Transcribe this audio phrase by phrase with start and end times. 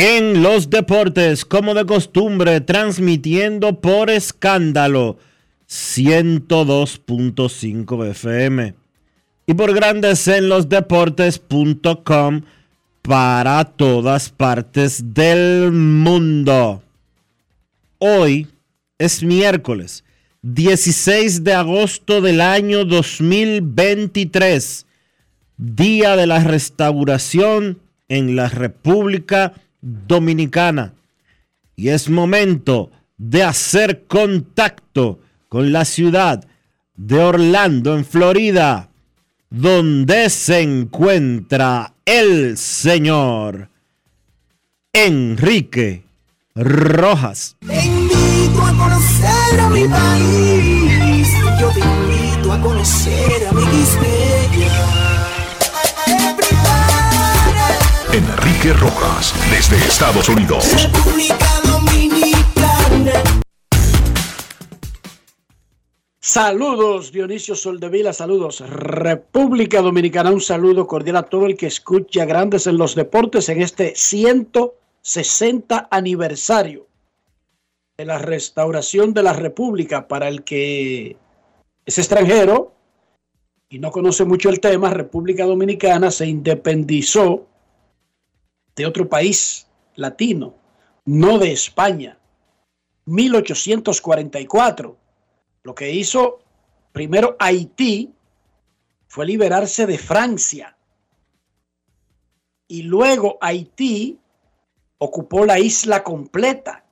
[0.00, 5.18] en los Deportes, como de costumbre, transmitiendo por escándalo
[5.68, 8.74] 102.5 FM
[9.46, 12.40] y por Grandes en los Deportes.com
[13.02, 16.82] para todas partes del mundo.
[17.98, 18.48] Hoy
[18.96, 20.02] es miércoles
[20.40, 24.86] 16 de agosto del año 2023,
[25.58, 30.94] Día de la Restauración en la República Dominicana.
[31.76, 36.46] Y es momento de hacer contacto con la ciudad
[36.96, 38.90] de Orlando, en Florida
[39.50, 43.68] donde se encuentra el señor
[44.92, 46.04] Enrique
[46.54, 47.56] Rojas.
[47.66, 51.28] Te invito a conocer a mi país.
[51.60, 53.62] Yo te invito a conocer a mi
[58.12, 60.64] Enrique Rojas, desde Estados Unidos.
[60.82, 63.12] República Dominicana.
[66.18, 72.66] Saludos Dionisio Soldevila, saludos República Dominicana, un saludo cordial a todo el que escucha Grandes
[72.66, 76.88] en los Deportes en este 160 aniversario
[77.96, 80.08] de la restauración de la República.
[80.08, 81.16] Para el que
[81.86, 82.72] es extranjero
[83.68, 87.46] y no conoce mucho el tema, República Dominicana se independizó
[88.80, 90.54] de otro país latino,
[91.04, 92.18] no de España,
[93.04, 94.96] 1844
[95.64, 96.38] lo que hizo
[96.92, 98.10] primero Haití
[99.06, 100.78] fue liberarse de Francia.
[102.68, 104.18] Y luego Haití
[104.96, 106.86] ocupó la isla completa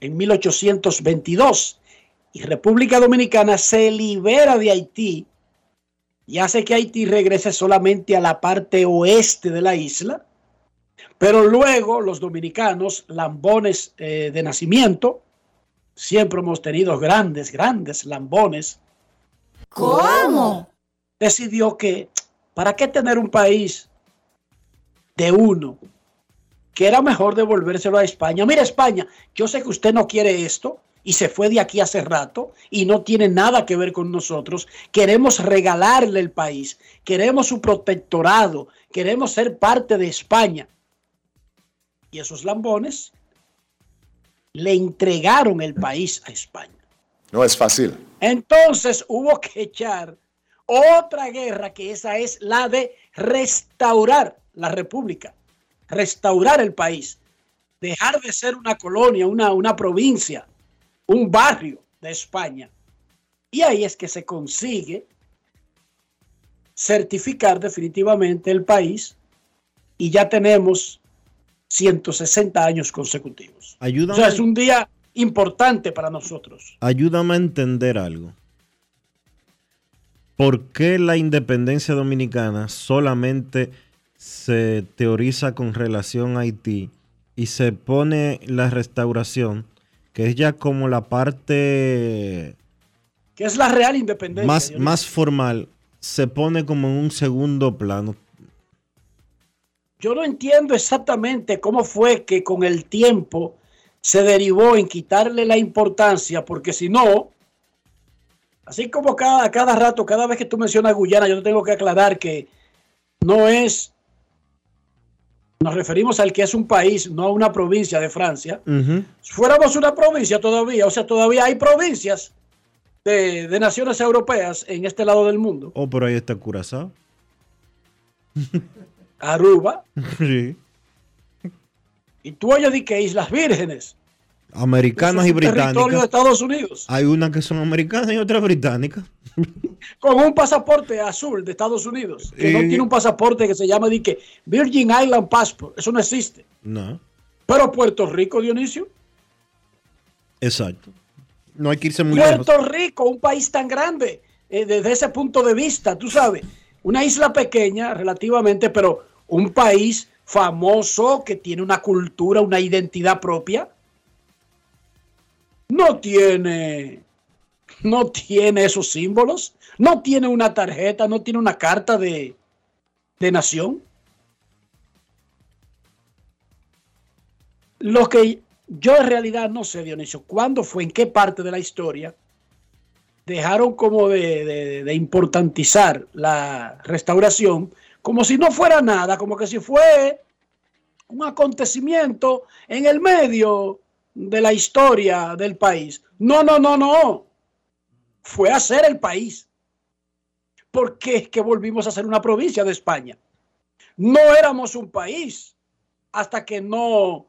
[0.00, 1.78] en 1822.
[2.32, 5.26] Y República Dominicana se libera de Haití
[6.24, 10.24] y hace que Haití regrese solamente a la parte oeste de la isla.
[11.18, 15.22] Pero luego los dominicanos, lambones eh, de nacimiento,
[15.94, 18.78] siempre hemos tenido grandes, grandes lambones.
[19.70, 20.68] ¿Cómo?
[21.18, 22.08] Decidió que,
[22.54, 23.88] ¿para qué tener un país
[25.16, 25.78] de uno?
[26.74, 28.44] Que era mejor devolvérselo a España.
[28.44, 32.02] Mira, España, yo sé que usted no quiere esto y se fue de aquí hace
[32.02, 34.66] rato y no tiene nada que ver con nosotros.
[34.92, 40.68] Queremos regalarle el país, queremos su protectorado, queremos ser parte de España.
[42.16, 43.12] Y esos lambones
[44.54, 46.72] le entregaron el país a España.
[47.30, 47.94] No es fácil.
[48.20, 50.16] Entonces hubo que echar
[50.64, 55.34] otra guerra, que esa es la de restaurar la república,
[55.88, 57.18] restaurar el país,
[57.82, 60.48] dejar de ser una colonia, una, una provincia,
[61.04, 62.70] un barrio de España.
[63.50, 65.06] Y ahí es que se consigue
[66.74, 69.16] certificar definitivamente el país
[69.98, 70.98] y ya tenemos
[71.68, 73.76] 160 años consecutivos.
[73.80, 76.76] Ayúdame, O sea, es un día importante para nosotros.
[76.80, 78.32] ayúdame a entender algo.
[80.36, 83.70] ¿Por qué la independencia dominicana solamente
[84.16, 86.90] se teoriza con relación a Haití
[87.36, 89.66] y se pone la restauración,
[90.12, 92.56] que es ya como la parte
[93.34, 94.46] que es la real independencia.
[94.46, 95.68] más, más formal,
[96.00, 98.16] se pone como en un segundo plano.
[100.06, 103.56] Yo no entiendo exactamente cómo fue que con el tiempo
[104.00, 107.30] se derivó en quitarle la importancia, porque si no,
[108.66, 111.72] así como cada, cada rato, cada vez que tú mencionas Guyana, yo te tengo que
[111.72, 112.46] aclarar que
[113.24, 113.92] no es,
[115.58, 118.60] nos referimos al que es un país, no a una provincia de Francia.
[118.64, 122.32] Si fuéramos una provincia todavía, o sea, todavía hay provincias
[123.04, 125.72] de, de naciones europeas en este lado del mundo.
[125.74, 126.92] Oh, por ahí está Curazao.
[129.18, 129.84] Aruba,
[130.18, 130.56] Sí.
[132.22, 133.96] y tú de que Islas Vírgenes.
[134.52, 136.04] Americanas y un territorio de británicas.
[136.04, 136.86] Estados Unidos.
[136.88, 139.04] Hay unas que son americanas y otras británicas.
[140.00, 142.32] Con un pasaporte azul de Estados Unidos.
[142.34, 145.78] Que no tiene un pasaporte que se llama de que Virgin Island Passport.
[145.78, 146.46] Eso no existe.
[146.62, 146.98] No,
[147.44, 148.88] Pero Puerto Rico, Dionisio.
[150.40, 150.90] exacto.
[151.54, 152.44] No hay que irse muy lejos.
[152.46, 154.20] Puerto Rico, un país tan grande.
[154.48, 156.42] eh, desde ese punto de vista, tú sabes.
[156.86, 163.68] Una isla pequeña relativamente, pero un país famoso que tiene una cultura, una identidad propia.
[165.68, 167.02] No tiene,
[167.82, 172.36] no tiene esos símbolos, no tiene una tarjeta, no tiene una carta de,
[173.18, 173.82] de nación.
[177.80, 181.58] Lo que yo en realidad no sé, Dionisio, cuándo fue, en qué parte de la
[181.58, 182.14] historia
[183.26, 189.58] dejaron como de, de- importantizar la restauración, como si no fuera nada, como que si
[189.58, 190.22] fue
[191.08, 193.80] un acontecimiento en el medio
[194.14, 196.02] de la historia del país.
[196.18, 197.26] No, no, no, no.
[198.22, 199.48] Fue a ser el país.
[200.70, 203.18] Porque es que volvimos a ser una provincia de España.
[203.96, 205.56] No éramos un país
[206.12, 207.26] hasta que no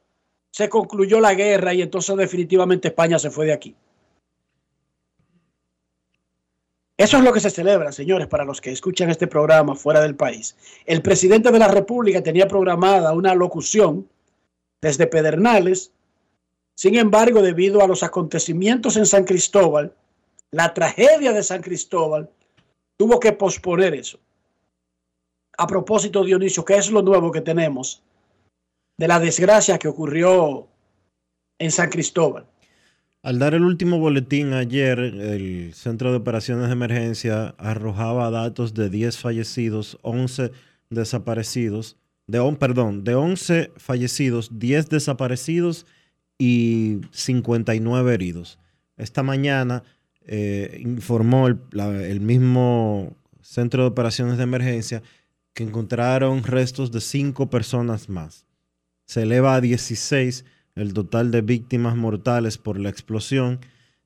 [0.52, 3.76] se concluyó la guerra y entonces definitivamente España se fue de aquí.
[6.98, 10.16] Eso es lo que se celebra, señores, para los que escuchan este programa fuera del
[10.16, 10.56] país.
[10.88, 14.10] El presidente de la República tenía programada una locución
[14.82, 15.92] desde Pedernales.
[16.76, 19.94] Sin embargo, debido a los acontecimientos en San Cristóbal,
[20.50, 22.32] la tragedia de San Cristóbal,
[22.98, 24.20] tuvo que posponer eso.
[25.60, 28.02] A propósito, Dionisio, ¿qué es lo nuevo que tenemos
[28.98, 30.68] de la desgracia que ocurrió
[31.60, 32.48] en San Cristóbal?
[33.27, 38.89] Al dar el último boletín ayer, el Centro de Operaciones de Emergencia arrojaba datos de
[38.89, 40.53] 10 fallecidos, 11
[40.89, 41.97] desaparecidos,
[42.27, 45.85] de, perdón, de 11 fallecidos, 10 desaparecidos
[46.38, 48.59] y 59 heridos.
[48.95, 49.83] Esta mañana
[50.25, 55.03] eh, informó el, el mismo Centro de Operaciones de Emergencia
[55.53, 58.45] que encontraron restos de 5 personas más.
[59.03, 60.45] Se eleva a 16
[60.77, 63.59] el total de víctimas mortales por la explosión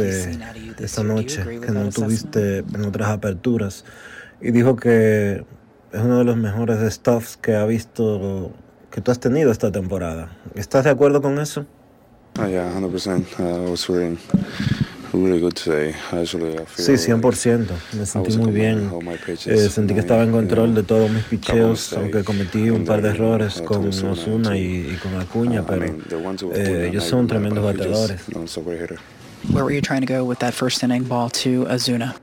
[0.78, 3.85] esta noche, que no tuviste en otras aperturas.
[4.40, 5.45] Y dijo que
[5.97, 8.50] es uno de los mejores stuffs que ha visto,
[8.91, 10.37] que tú has tenido esta temporada.
[10.55, 11.65] ¿Estás de acuerdo con eso?
[12.38, 13.25] Oh, yeah, 100%.
[13.38, 14.19] Uh, I was feeling
[15.15, 15.95] really good today.
[16.12, 17.67] Actually, I feel Sí, like 100%.
[17.95, 18.91] Me sentí muy bien.
[19.47, 23.09] Eh, sentí que estaba en control de todos mis picheos, aunque cometí un par de
[23.11, 25.87] errores uh, con Osuna y, y con Acuña, Uh, pero
[26.55, 28.21] eh, ellos son tremendos bateadores.
[29.50, 32.17] Where were you trying to go with that first inning ball to Azuna?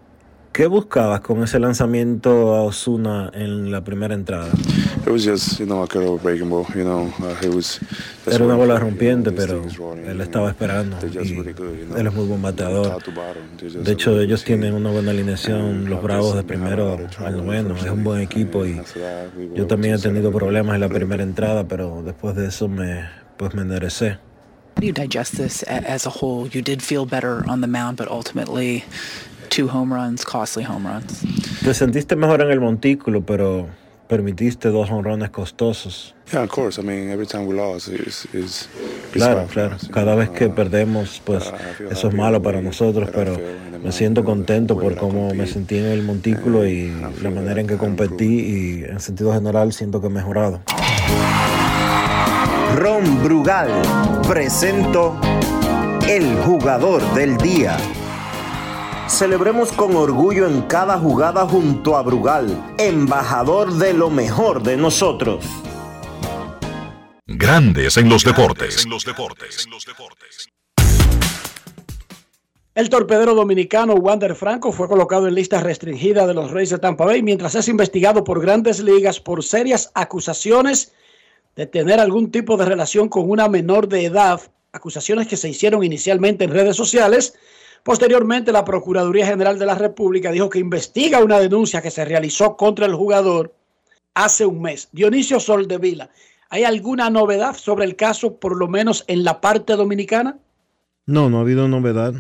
[0.54, 4.52] ¿Qué buscabas con ese lanzamiento a Osuna en la primera entrada?
[5.04, 6.68] It was just, you know, a curve breaking ball.
[6.76, 7.80] You know, uh, he was.
[8.24, 9.64] just Era una bola rompiente, pero
[10.06, 13.02] él estaba esperando y él es muy buen bateador.
[13.84, 17.76] De hecho, ellos tienen una buena alineación, los Bravos de primero al noveno.
[17.76, 18.80] Es un buen equipo y
[19.56, 23.56] yo también he tenido problemas en la primera entrada, pero después de eso me, pues
[23.56, 24.20] me enderecé.
[24.76, 26.48] How do you digest this as a whole?
[26.48, 28.84] You did feel better on the mound, but ultimately,
[29.54, 31.22] two home runs, costly home runs.
[31.64, 33.68] Te sentiste mejor en el montículo, pero
[34.08, 36.16] permitiste dos honrones costosos.
[36.32, 36.80] Yeah, of course.
[36.80, 38.68] I mean, every time we lost, is is
[39.12, 39.78] Claro, claro.
[39.92, 41.54] Cada vez que perdemos, pues
[41.92, 43.38] eso es malo para nosotros, pero
[43.84, 47.78] me siento contento por cómo me sentí en el montículo y la manera en que
[47.78, 50.62] competí y en sentido general siento que he mejorado.
[52.76, 53.70] Ron Brugal
[54.28, 55.16] presento
[56.08, 57.78] el jugador del día.
[59.08, 65.46] Celebremos con orgullo en cada jugada junto a Brugal, embajador de lo mejor de nosotros.
[67.28, 68.88] Grandes en los deportes.
[72.76, 77.06] El torpedero dominicano Wander Franco fue colocado en lista restringida de los Reyes de Tampa
[77.06, 80.94] Bay mientras es investigado por grandes ligas por serias acusaciones
[81.56, 85.84] de tener algún tipo de relación con una menor de edad, acusaciones que se hicieron
[85.84, 87.36] inicialmente en redes sociales.
[87.84, 92.56] Posteriormente, la Procuraduría General de la República dijo que investiga una denuncia que se realizó
[92.56, 93.54] contra el jugador
[94.14, 94.88] hace un mes.
[94.94, 96.10] Dionisio Soldevila,
[96.50, 100.40] ¿hay alguna novedad sobre el caso, por lo menos en la parte dominicana?
[101.06, 102.14] No, no ha habido novedad.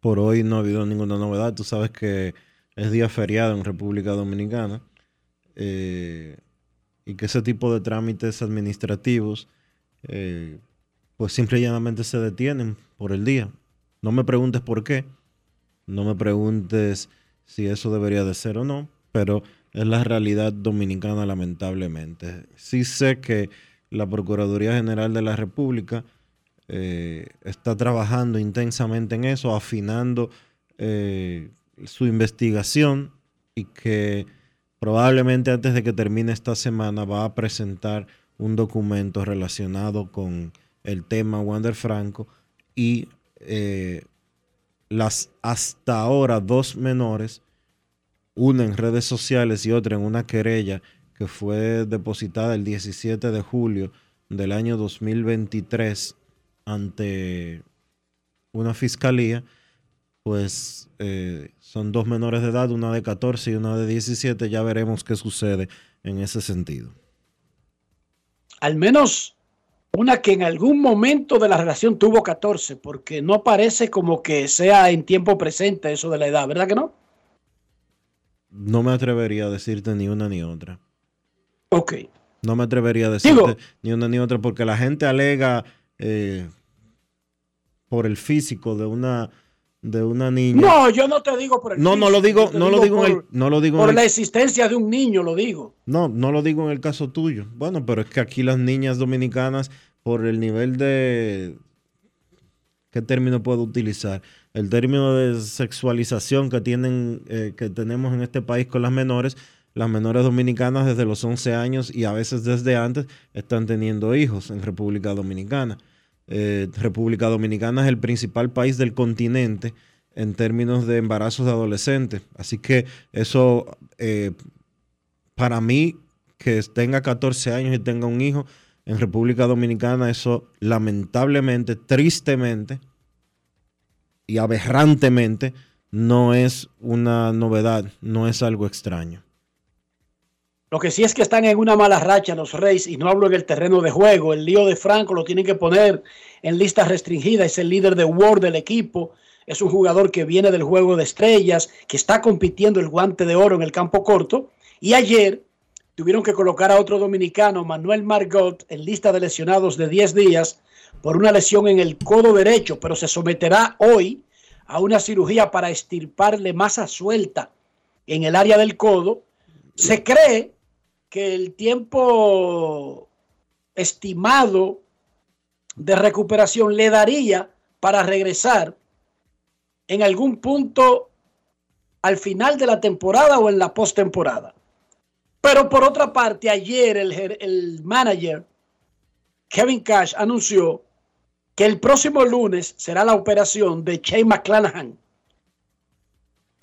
[0.00, 1.54] Por hoy no ha habido ninguna novedad.
[1.54, 2.34] Tú sabes que
[2.76, 4.82] es día feriado en República Dominicana
[5.54, 6.36] eh,
[7.06, 9.48] y que ese tipo de trámites administrativos
[10.02, 10.58] eh,
[11.16, 13.48] pues simple y llanamente se detienen por el día.
[14.02, 15.04] No me preguntes por qué,
[15.86, 17.08] no me preguntes
[17.44, 22.46] si eso debería de ser o no, pero es la realidad dominicana lamentablemente.
[22.56, 23.50] Sí sé que
[23.90, 26.04] la Procuraduría General de la República
[26.68, 30.30] eh, está trabajando intensamente en eso, afinando
[30.78, 31.50] eh,
[31.84, 33.12] su investigación
[33.54, 34.26] y que
[34.78, 38.06] probablemente antes de que termine esta semana va a presentar
[38.38, 40.52] un documento relacionado con
[40.84, 42.28] el tema Wander Franco
[42.74, 43.08] y
[43.40, 44.04] eh,
[44.88, 47.42] las hasta ahora dos menores,
[48.34, 50.82] una en redes sociales y otra en una querella
[51.14, 53.92] que fue depositada el 17 de julio
[54.28, 56.16] del año 2023
[56.64, 57.62] ante
[58.52, 59.44] una fiscalía,
[60.22, 64.62] pues eh, son dos menores de edad, una de 14 y una de 17, ya
[64.62, 65.68] veremos qué sucede
[66.02, 66.92] en ese sentido.
[68.60, 69.35] Al menos
[69.98, 74.48] una que en algún momento de la relación tuvo 14, porque no parece como que
[74.48, 76.94] sea en tiempo presente eso de la edad, ¿verdad que no?
[78.50, 80.78] No me atrevería a decirte ni una ni otra.
[81.70, 81.94] Ok.
[82.42, 85.64] No me atrevería a decirte Digo- ni una ni otra porque la gente alega
[85.98, 86.48] eh,
[87.88, 89.30] por el físico de una
[89.82, 90.60] de una niña.
[90.60, 93.12] No, yo no te digo por el No, no lo digo, no lo digo en
[93.12, 95.74] el, no lo digo en por el- la existencia de un niño, lo digo.
[95.86, 97.46] No, no lo digo en el caso tuyo.
[97.54, 99.70] Bueno, pero es que aquí las niñas dominicanas,
[100.02, 101.56] por el nivel de...
[102.90, 104.22] ¿Qué término puedo utilizar?
[104.54, 109.36] El término de sexualización que tienen, eh, que tenemos en este país con las menores.
[109.74, 114.50] Las menores dominicanas desde los 11 años y a veces desde antes están teniendo hijos
[114.50, 115.76] en República Dominicana.
[116.28, 119.74] Eh, República Dominicana es el principal país del continente
[120.14, 122.22] en términos de embarazos de adolescentes.
[122.36, 124.32] Así que eso eh,
[125.34, 125.96] para mí,
[126.38, 128.46] que tenga 14 años y tenga un hijo
[128.86, 132.80] en República Dominicana, eso lamentablemente, tristemente
[134.26, 135.54] y aberrantemente
[135.90, 139.25] no es una novedad, no es algo extraño.
[140.68, 143.28] Lo que sí es que están en una mala racha los Reyes, y no hablo
[143.28, 144.34] en el terreno de juego.
[144.34, 146.02] El lío de Franco lo tienen que poner
[146.42, 147.44] en lista restringida.
[147.44, 149.12] Es el líder de Word del equipo.
[149.46, 153.36] Es un jugador que viene del juego de estrellas, que está compitiendo el guante de
[153.36, 154.50] oro en el campo corto.
[154.80, 155.44] Y ayer
[155.94, 160.60] tuvieron que colocar a otro dominicano, Manuel Margot, en lista de lesionados de 10 días
[161.00, 164.24] por una lesión en el codo derecho, pero se someterá hoy
[164.66, 167.52] a una cirugía para estirparle masa suelta
[168.08, 169.22] en el área del codo.
[169.76, 170.55] Se cree
[171.16, 173.08] que el tiempo
[173.74, 174.82] estimado
[175.74, 177.48] de recuperación le daría
[177.80, 178.76] para regresar
[179.88, 181.08] en algún punto
[182.02, 184.54] al final de la temporada o en la postemporada.
[185.40, 188.44] Pero por otra parte, ayer el, ger- el manager
[189.48, 190.82] Kevin Cash anunció
[191.54, 194.98] que el próximo lunes será la operación de Shane McClanahan.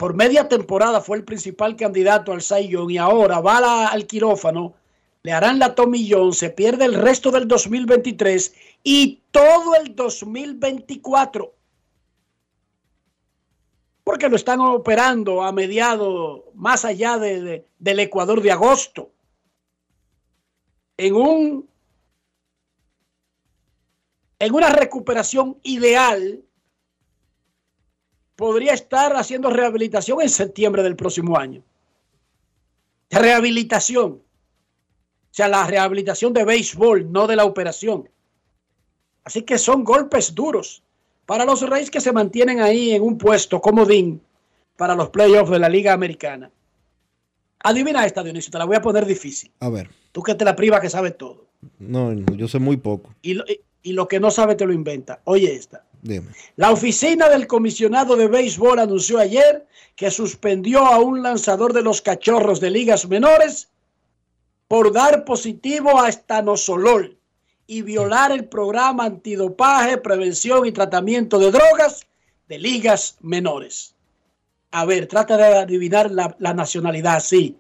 [0.04, 4.74] Por media temporada fue el principal candidato al Young y ahora va al quirófano,
[5.22, 11.56] le harán la tomillón, se pierde el resto del 2023 y todo el 2024.
[14.04, 19.10] Porque lo están operando a mediados, más allá de- de- del Ecuador de agosto.
[20.98, 21.70] En un
[24.38, 26.44] en una recuperación ideal,
[28.36, 31.62] podría estar haciendo rehabilitación en septiembre del próximo año.
[33.10, 34.12] Rehabilitación.
[34.14, 38.10] O sea, la rehabilitación de béisbol, no de la operación.
[39.24, 40.84] Así que son golpes duros
[41.26, 44.22] para los Reyes que se mantienen ahí en un puesto comodín
[44.78, 46.52] para los playoffs de la Liga Americana.
[47.60, 49.52] Adivina esta, Dionisio, te la voy a poner difícil.
[49.60, 51.46] A ver, Tú que te la priva que sabes todo.
[51.80, 53.10] no, yo sé muy poco.
[53.22, 55.22] Y lo, y- y lo que no sabe te lo inventa.
[55.24, 55.84] Oye esta.
[56.04, 56.34] Dime.
[56.58, 62.02] La oficina del comisionado de béisbol anunció ayer que suspendió a un lanzador de los
[62.02, 63.70] cachorros de ligas menores
[64.68, 67.18] por dar positivo a estanosolol
[67.68, 72.06] y violar el programa antidopaje, prevención y tratamiento de drogas
[72.50, 73.96] de ligas menores.
[74.72, 77.56] A ver, trata de adivinar la, la nacionalidad, sí.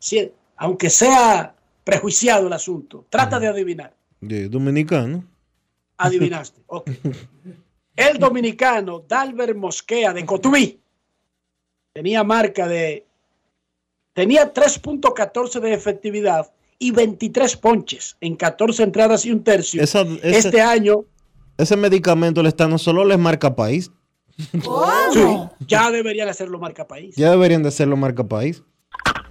[0.00, 0.32] sí.
[0.56, 3.94] Aunque sea prejuiciado el asunto, trata de adivinar.
[4.20, 5.24] De dominicano.
[5.96, 6.62] Adivinaste.
[6.66, 6.90] Ok.
[7.96, 10.80] El dominicano Dalber Mosquea de Cotuí
[11.92, 13.06] tenía marca de.
[14.12, 19.82] Tenía 3.14 de efectividad y 23 ponches en 14 entradas y un tercio.
[19.82, 21.04] Esa- ese- este año
[21.56, 23.90] Ese medicamento, el solo les marca país.
[25.12, 25.24] sí,
[25.68, 27.14] ya deberían hacerlo marca país.
[27.16, 28.62] Ya deberían de hacerlo marca país.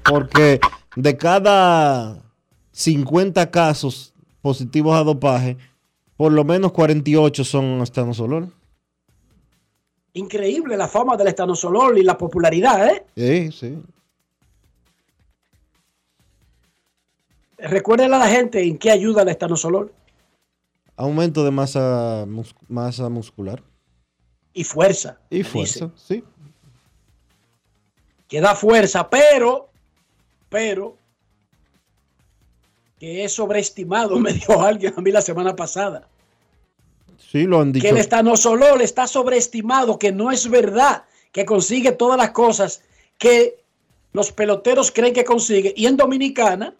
[0.06, 0.60] Porque
[0.95, 2.23] de cada
[2.71, 5.58] 50 casos positivos a dopaje,
[6.17, 8.54] por lo menos 48 son estanosolol.
[10.13, 13.06] Increíble la fama del estanosolol y la popularidad, ¿eh?
[13.15, 13.84] Sí, sí.
[17.58, 19.91] Recuerden a la gente en qué ayuda el estanosolol
[20.95, 23.63] Aumento de masa, mus- masa muscular.
[24.54, 25.17] y fuerza.
[25.32, 26.23] Y fuerza, sí.
[28.28, 29.69] que da fuerza, pero,
[30.49, 30.95] pero,
[33.03, 36.07] que es sobreestimado, me dijo alguien a mí la semana pasada.
[37.17, 37.83] Sí, lo han dicho.
[37.83, 42.81] Que el estanosolol está sobreestimado, que no es verdad, que consigue todas las cosas
[43.17, 43.57] que
[44.13, 45.73] los peloteros creen que consigue.
[45.75, 46.75] Y en Dominicana,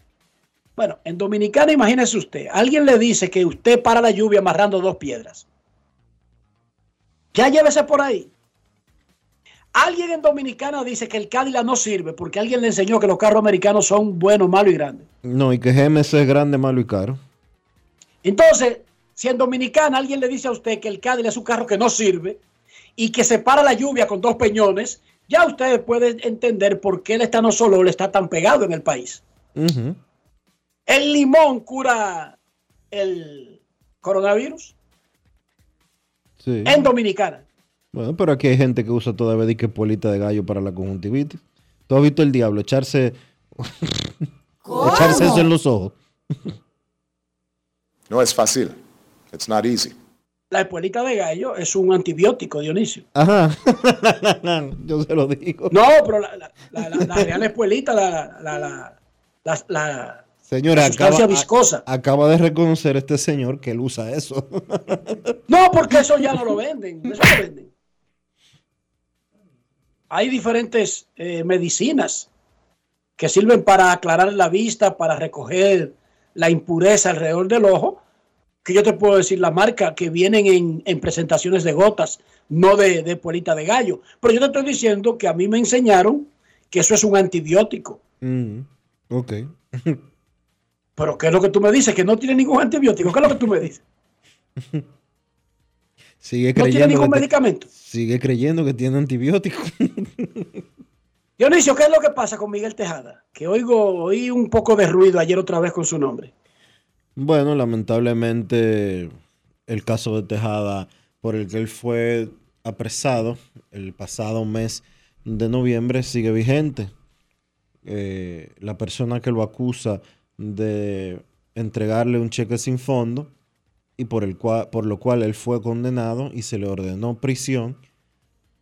[0.78, 4.96] bueno, en Dominicana, imagínese usted, alguien le dice que usted para la lluvia amarrando dos
[4.96, 5.46] piedras.
[7.34, 8.32] Ya llévese por ahí.
[9.74, 13.18] Alguien en Dominicana dice que el Cadillac no sirve porque alguien le enseñó que los
[13.18, 15.08] carros americanos son buenos, malos y grandes.
[15.24, 17.18] No, y que GMC es grande, malo y caro.
[18.24, 18.78] Entonces,
[19.16, 21.78] si en Dominicana alguien le dice a usted que el Cadillac es un carro que
[21.78, 22.38] no sirve
[22.96, 27.16] y que se para la lluvia con dos peñones, ya usted puede entender por qué
[27.16, 29.24] el estanosolol está tan pegado en el país.
[30.86, 32.38] ¿El limón cura
[32.92, 33.60] el
[34.02, 34.76] coronavirus?
[36.38, 36.64] Sí.
[36.66, 37.44] En Dominicana.
[37.94, 41.40] Bueno, pero aquí hay gente que usa todavía dique polita de gallo para la conjuntivitis.
[41.88, 43.14] ¿Tú has visto el diablo echarse,
[44.94, 45.94] echarse eso en los ojos?
[48.10, 48.70] No es fácil.
[49.32, 49.92] It's not easy.
[50.52, 53.06] La espuelita de gallo es un antibiótico, Dionisio.
[53.14, 53.50] Ajá.
[54.86, 55.70] Yo se lo digo.
[55.72, 58.98] No, pero la, la, la, la- la real espuelita, la, la, la,
[59.46, 61.84] la, la- Señora, la sustancia acaba, viscosa.
[61.88, 64.48] a- acaba de reconocer este señor que él usa eso.
[65.48, 67.02] No, porque eso ya no lo venden.
[67.12, 67.73] Eso lo venden.
[70.16, 72.30] Hay diferentes eh, medicinas
[73.16, 75.96] que sirven para aclarar la vista, para recoger
[76.36, 78.00] la impureza alrededor del ojo,
[78.62, 82.76] que yo te puedo decir la marca, que vienen en, en presentaciones de gotas, no
[82.76, 84.02] de, de puelita de gallo.
[84.20, 86.28] Pero yo te estoy diciendo que a mí me enseñaron
[86.70, 88.00] que eso es un antibiótico.
[88.22, 88.60] Mm,
[89.10, 89.34] ok.
[90.94, 91.96] Pero ¿qué es lo que tú me dices?
[91.96, 93.12] Que no tiene ningún antibiótico.
[93.12, 93.82] ¿Qué es lo que tú me dices?
[96.24, 97.68] Sigue No tiene creyendo, ningún que te- medicamento.
[97.70, 99.58] sigue creyendo que tiene antibiótico.
[101.38, 103.26] Dionisio, ¿qué es lo que pasa con Miguel Tejada?
[103.34, 106.34] Que oigo, oí un poco de ruido ayer otra vez con su nombre.
[107.16, 109.10] Bueno, lamentablemente
[109.68, 110.88] el caso de Tejada
[111.20, 112.30] por el que él fue
[112.64, 113.38] apresado
[113.72, 114.84] el pasado mes
[115.26, 116.90] de noviembre sigue vigente.
[117.86, 120.02] Eh, la persona que lo acusa
[120.38, 121.22] de
[121.56, 123.30] entregarle un cheque sin fondo
[124.04, 127.78] y por, el cual, por lo cual él fue condenado y se le ordenó prisión,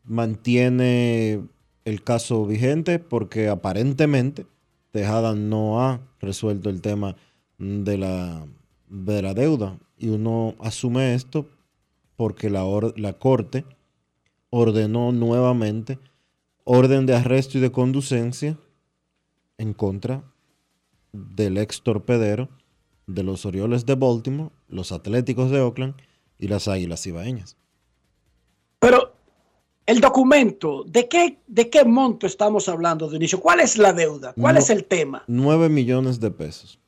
[0.04, 1.44] mantiene
[1.86, 4.46] el caso vigente porque aparentemente
[4.92, 7.16] Tejada no ha resuelto el tema
[7.58, 8.46] de la,
[8.90, 9.80] de la deuda.
[9.98, 11.48] Y uno asume esto
[12.18, 13.64] porque la, or- la Corte
[14.50, 15.98] ordenó nuevamente
[16.66, 18.58] orden de arresto y de conducencia
[19.58, 20.24] en contra
[21.14, 22.50] del ex torpedero
[23.14, 25.96] de los Orioles de Baltimore, los Atléticos de Oakland
[26.40, 27.58] y las Águilas Ibaeñas.
[28.80, 29.14] Pero
[29.86, 33.40] el documento, ¿de qué, ¿de qué monto estamos hablando, Dionisio?
[33.40, 34.34] ¿Cuál es la deuda?
[34.34, 34.60] ¿Cuál No.
[34.60, 35.24] es el tema?
[35.28, 36.80] 9 millones de pesos.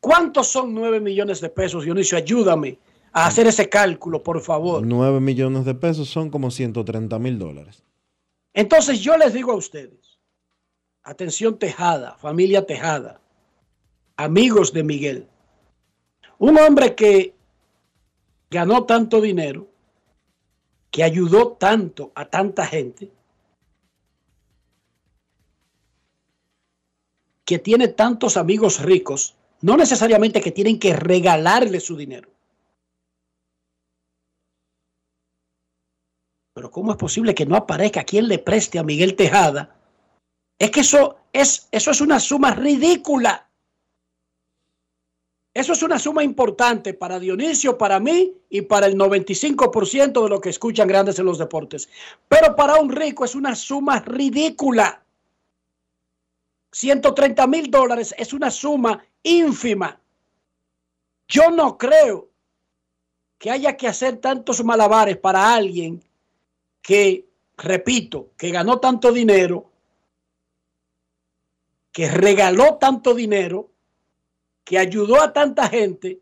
[0.00, 2.16] ¿Cuántos son 9 millones de pesos, Dionisio?
[2.16, 2.78] Ayúdame
[3.12, 4.86] a hacer ese cálculo, por favor.
[4.86, 7.82] 9 millones de pesos son como 130 mil dólares.
[8.54, 10.18] Entonces yo les digo a ustedes,
[11.02, 13.20] atención Tejada, familia Tejada,
[14.16, 15.28] amigos de Miguel,
[16.38, 17.34] un hombre que
[18.50, 19.68] ganó tanto dinero,
[20.90, 23.10] que ayudó tanto a tanta gente,
[27.44, 32.30] que tiene tantos amigos ricos, no necesariamente que tienen que regalarle su dinero.
[36.54, 39.76] Pero ¿cómo es posible que no aparezca quien le preste a Miguel Tejada?
[40.58, 43.47] Es que eso es, eso es una suma ridícula.
[45.58, 50.40] Eso es una suma importante para Dionisio, para mí y para el 95% de los
[50.40, 51.88] que escuchan grandes en los deportes.
[52.28, 55.02] Pero para un rico es una suma ridícula.
[56.70, 59.98] 130 mil dólares es una suma ínfima.
[61.26, 62.28] Yo no creo
[63.36, 66.04] que haya que hacer tantos malabares para alguien
[66.80, 69.68] que, repito, que ganó tanto dinero,
[71.90, 73.70] que regaló tanto dinero,
[74.68, 76.20] que ayudó a tanta gente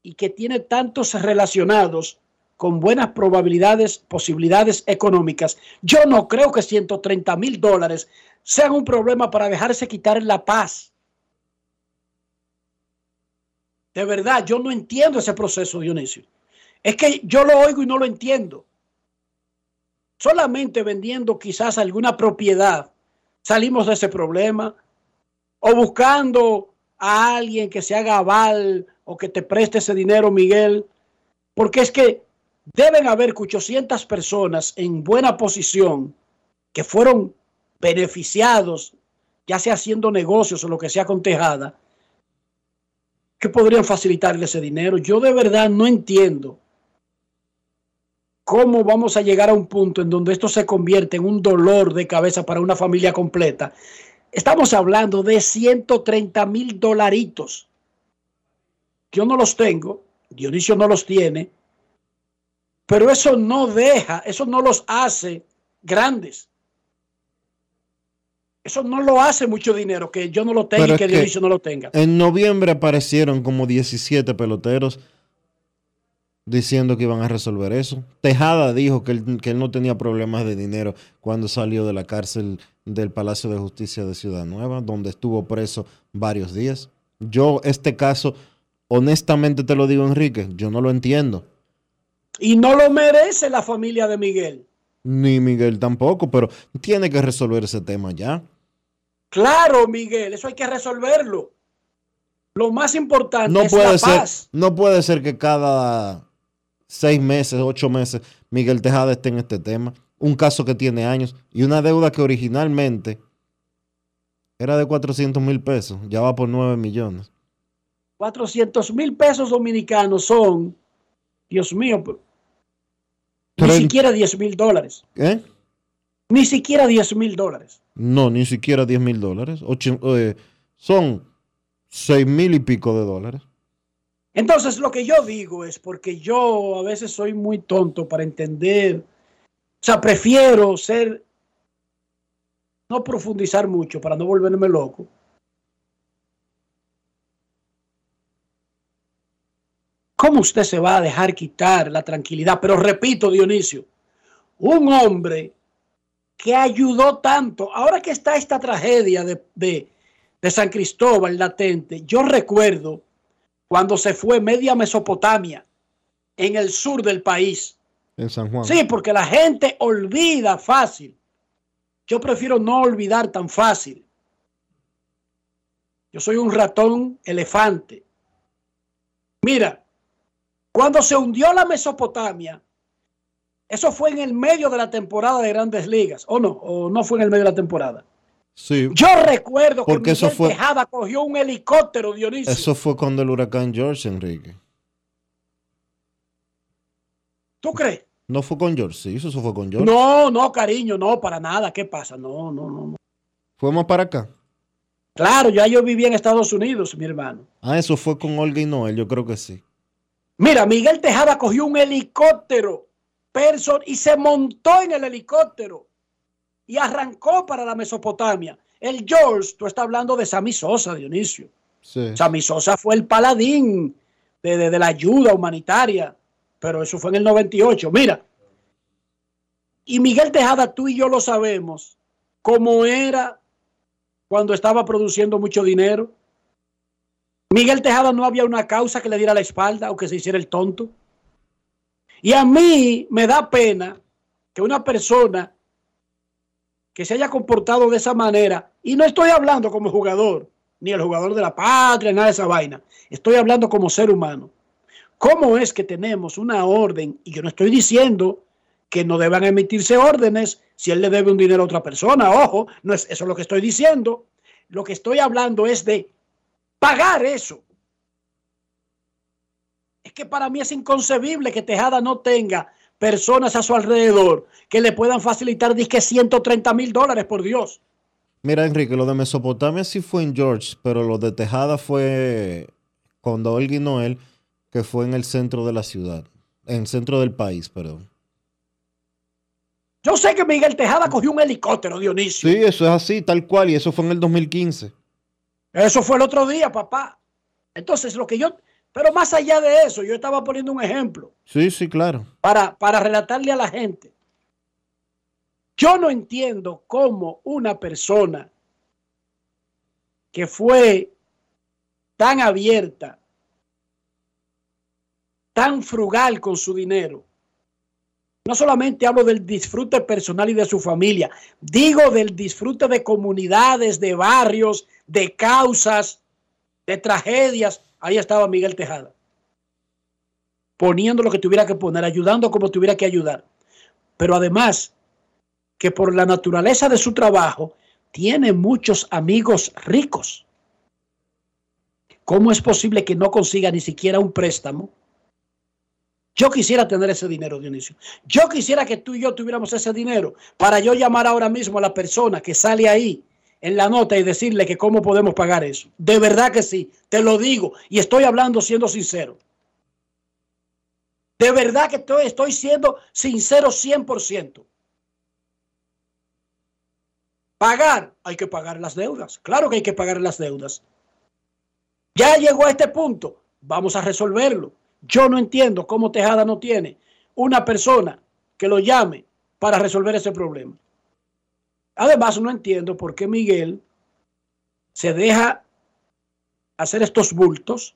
[0.00, 2.20] y que tiene tantos relacionados
[2.56, 5.58] con buenas probabilidades, posibilidades económicas.
[5.82, 8.08] Yo no creo que 130 mil dólares
[8.44, 10.92] sean un problema para dejarse quitar la paz.
[13.92, 16.22] De verdad, yo no entiendo ese proceso, Dionisio.
[16.80, 18.66] Es que yo lo oigo y no lo entiendo.
[20.16, 22.92] Solamente vendiendo quizás alguna propiedad
[23.42, 24.76] salimos de ese problema.
[25.58, 30.86] O buscando a alguien que se haga aval o que te preste ese dinero, Miguel.
[31.54, 32.22] Porque es que
[32.74, 36.14] deben haber 800 personas en buena posición
[36.72, 37.34] que fueron
[37.80, 38.94] beneficiados,
[39.46, 41.74] ya sea haciendo negocios o lo que sea con Tejada,
[43.38, 44.98] que podrían facilitarle ese dinero.
[44.98, 46.58] Yo de verdad no entiendo
[48.44, 51.92] cómo vamos a llegar a un punto en donde esto se convierte en un dolor
[51.92, 53.72] de cabeza para una familia completa.
[54.32, 57.68] Estamos hablando de 130 mil dolaritos.
[59.10, 61.50] Yo no los tengo, Dionisio no los tiene,
[62.86, 65.44] pero eso no deja, eso no los hace
[65.82, 66.48] grandes.
[68.62, 71.40] Eso no lo hace mucho dinero, que yo no lo tenga Pero y que- Dionisio
[71.40, 71.90] no lo tenga.
[71.94, 75.00] En noviembre aparecieron como 17 peloteros
[76.48, 78.02] diciendo que iban a resolver eso.
[78.20, 82.04] Tejada dijo que él, que él no tenía problemas de dinero cuando salió de la
[82.04, 86.90] cárcel del Palacio de Justicia de Ciudad Nueva, donde estuvo preso varios días.
[87.20, 88.34] Yo este caso,
[88.88, 91.44] honestamente te lo digo, Enrique, yo no lo entiendo.
[92.38, 94.66] Y no lo merece la familia de Miguel.
[95.02, 96.48] Ni Miguel tampoco, pero
[96.80, 98.42] tiene que resolver ese tema ya.
[99.30, 101.52] Claro, Miguel, eso hay que resolverlo.
[102.54, 104.48] Lo más importante No es puede la ser, paz.
[104.52, 106.27] no puede ser que cada
[106.88, 109.94] seis meses, ocho meses, Miguel Tejada esté en este tema.
[110.18, 113.18] Un caso que tiene años y una deuda que originalmente
[114.58, 117.30] era de 400 mil pesos, ya va por 9 millones.
[118.16, 120.74] 400 mil pesos dominicanos son,
[121.48, 122.20] Dios mío, pero-
[123.56, 125.04] ni siquiera 10 mil dólares.
[125.14, 125.40] ¿Eh?
[126.30, 127.80] Ni siquiera 10 mil dólares.
[127.94, 129.60] No, ni siquiera 10 mil dólares.
[129.64, 130.36] Ocho- eh,
[130.76, 131.24] son
[131.88, 133.42] 6 mil y pico de dólares.
[134.38, 138.98] Entonces, lo que yo digo es porque yo a veces soy muy tonto para entender,
[138.98, 141.24] o sea, prefiero ser,
[142.88, 145.08] no profundizar mucho para no volverme loco.
[150.14, 152.60] ¿Cómo usted se va a dejar quitar la tranquilidad?
[152.60, 153.86] Pero repito, Dionisio,
[154.60, 155.52] un hombre
[156.36, 159.88] que ayudó tanto, ahora que está esta tragedia de, de-
[160.40, 163.02] de San Cristóbal latente, yo recuerdo
[163.68, 165.64] cuando se fue media Mesopotamia
[166.36, 167.78] en el sur del país.
[168.16, 168.64] En San Juan.
[168.64, 171.16] Sí, porque la gente olvida fácil.
[172.06, 174.04] Yo prefiero no olvidar tan fácil.
[176.10, 178.02] Yo soy un ratón elefante.
[179.42, 179.84] Mira,
[180.72, 182.62] cuando se hundió la Mesopotamia,
[183.68, 187.04] eso fue en el medio de la temporada de Grandes Ligas, o no, o no
[187.04, 188.04] fue en el medio de la temporada.
[188.60, 188.88] Sí.
[188.92, 192.52] Yo recuerdo que Porque eso Miguel fue- Tejada cogió un helicóptero, Dionisio.
[192.52, 194.56] Eso fue cuando el huracán George, Enrique.
[197.60, 198.04] ¿Tú crees?
[198.26, 199.86] No fue con George, sí, eso fue con George.
[199.86, 201.72] No, no, cariño, no, para nada.
[201.72, 202.16] ¿Qué pasa?
[202.16, 202.86] No, no, no.
[202.88, 202.96] no.
[203.58, 204.28] Fuimos para acá.
[205.14, 207.46] Claro, ya yo vivía en Estados Unidos, mi hermano.
[207.62, 209.62] Ah, eso fue con Olga y Noel, yo creo que sí.
[210.36, 212.88] Mira, Miguel Tejada cogió un helicóptero
[213.32, 215.87] person y se montó en el helicóptero
[216.68, 218.56] y arrancó para la Mesopotamia.
[218.78, 221.48] El George, tú estás hablando de Sammy Sosa, Dionisio.
[221.80, 222.16] Sí.
[222.16, 223.96] Sammy Sosa fue el paladín
[224.42, 226.14] de, de- de la ayuda humanitaria,
[226.60, 227.90] pero eso fue en el 98.
[227.90, 228.22] Mira,
[229.84, 231.96] y Miguel Tejada, tú y yo lo sabemos,
[232.42, 233.40] cómo era
[234.28, 236.12] cuando estaba produciendo mucho dinero.
[237.50, 240.36] Miguel Tejada no había una causa que le diera la espalda o que se hiciera
[240.36, 240.90] el tonto.
[242.20, 243.98] Y a mí me da pena
[244.52, 245.50] que una persona
[246.98, 251.00] que se haya comportado de esa manera, y no estoy hablando como jugador, ni el
[251.00, 254.50] jugador de la patria, nada de esa vaina, estoy hablando como ser humano.
[255.16, 257.20] ¿Cómo es que tenemos una orden?
[257.22, 258.42] Y yo no estoy diciendo
[258.88, 262.32] que no deban emitirse órdenes si él le debe un dinero a otra persona.
[262.32, 264.26] Ojo, no es eso lo que estoy diciendo.
[264.68, 266.10] Lo que estoy hablando es de
[266.80, 267.62] pagar eso.
[270.02, 274.80] Es que para mí es inconcebible que Tejada no tenga personas a su alrededor que
[274.80, 277.80] le puedan facilitar, disque 130 mil dólares, por Dios.
[278.42, 282.68] Mira, Enrique, lo de Mesopotamia sí fue en George, pero lo de Tejada fue
[283.20, 284.18] cuando Olga y Noel,
[284.70, 286.24] que fue en el centro de la ciudad,
[286.66, 288.08] en el centro del país, perdón.
[290.02, 292.48] Yo sé que Miguel Tejada cogió un helicóptero, Dionisio.
[292.48, 294.92] Sí, eso es así, tal cual, y eso fue en el 2015.
[295.72, 297.18] Eso fue el otro día, papá.
[297.74, 298.56] Entonces, lo que yo,
[298.98, 302.26] pero más allá de eso, yo estaba poniendo un ejemplo Sí, sí, claro.
[302.40, 304.12] para, para relatarle a la gente.
[305.76, 308.50] Yo no entiendo cómo una persona
[310.32, 311.12] que fue
[312.16, 313.20] tan abierta,
[315.52, 317.24] tan frugal con su dinero,
[318.46, 321.30] no solamente hablo del disfrute personal y de su familia,
[321.60, 326.20] digo del disfrute de comunidades, de barrios, de causas,
[326.84, 327.84] de tragedias.
[328.00, 329.12] Ahí estaba Miguel Tejada,
[330.76, 333.44] poniendo lo que tuviera que poner, ayudando como tuviera que ayudar.
[334.16, 334.94] Pero además,
[335.78, 337.74] que por la naturaleza de su trabajo,
[338.10, 340.46] tiene muchos amigos ricos.
[342.24, 344.90] ¿Cómo es posible que no consiga ni siquiera un préstamo?
[346.34, 347.96] Yo quisiera tener ese dinero, Dionisio.
[348.24, 351.80] Yo quisiera que tú y yo tuviéramos ese dinero para yo llamar ahora mismo a
[351.80, 353.24] la persona que sale ahí
[353.60, 355.88] en la nota y decirle que cómo podemos pagar eso.
[355.98, 359.38] De verdad que sí, te lo digo y estoy hablando siendo sincero.
[361.38, 364.64] De verdad que estoy, estoy siendo sincero 100%.
[367.58, 369.38] Pagar, hay que pagar las deudas.
[369.40, 370.82] Claro que hay que pagar las deudas.
[372.14, 374.72] Ya llegó a este punto, vamos a resolverlo.
[375.02, 376.96] Yo no entiendo cómo Tejada no tiene
[377.34, 378.20] una persona
[378.56, 379.24] que lo llame
[379.58, 380.76] para resolver ese problema.
[381.98, 383.82] Además, no entiendo por qué Miguel
[384.92, 385.64] se deja
[386.78, 387.94] hacer estos bultos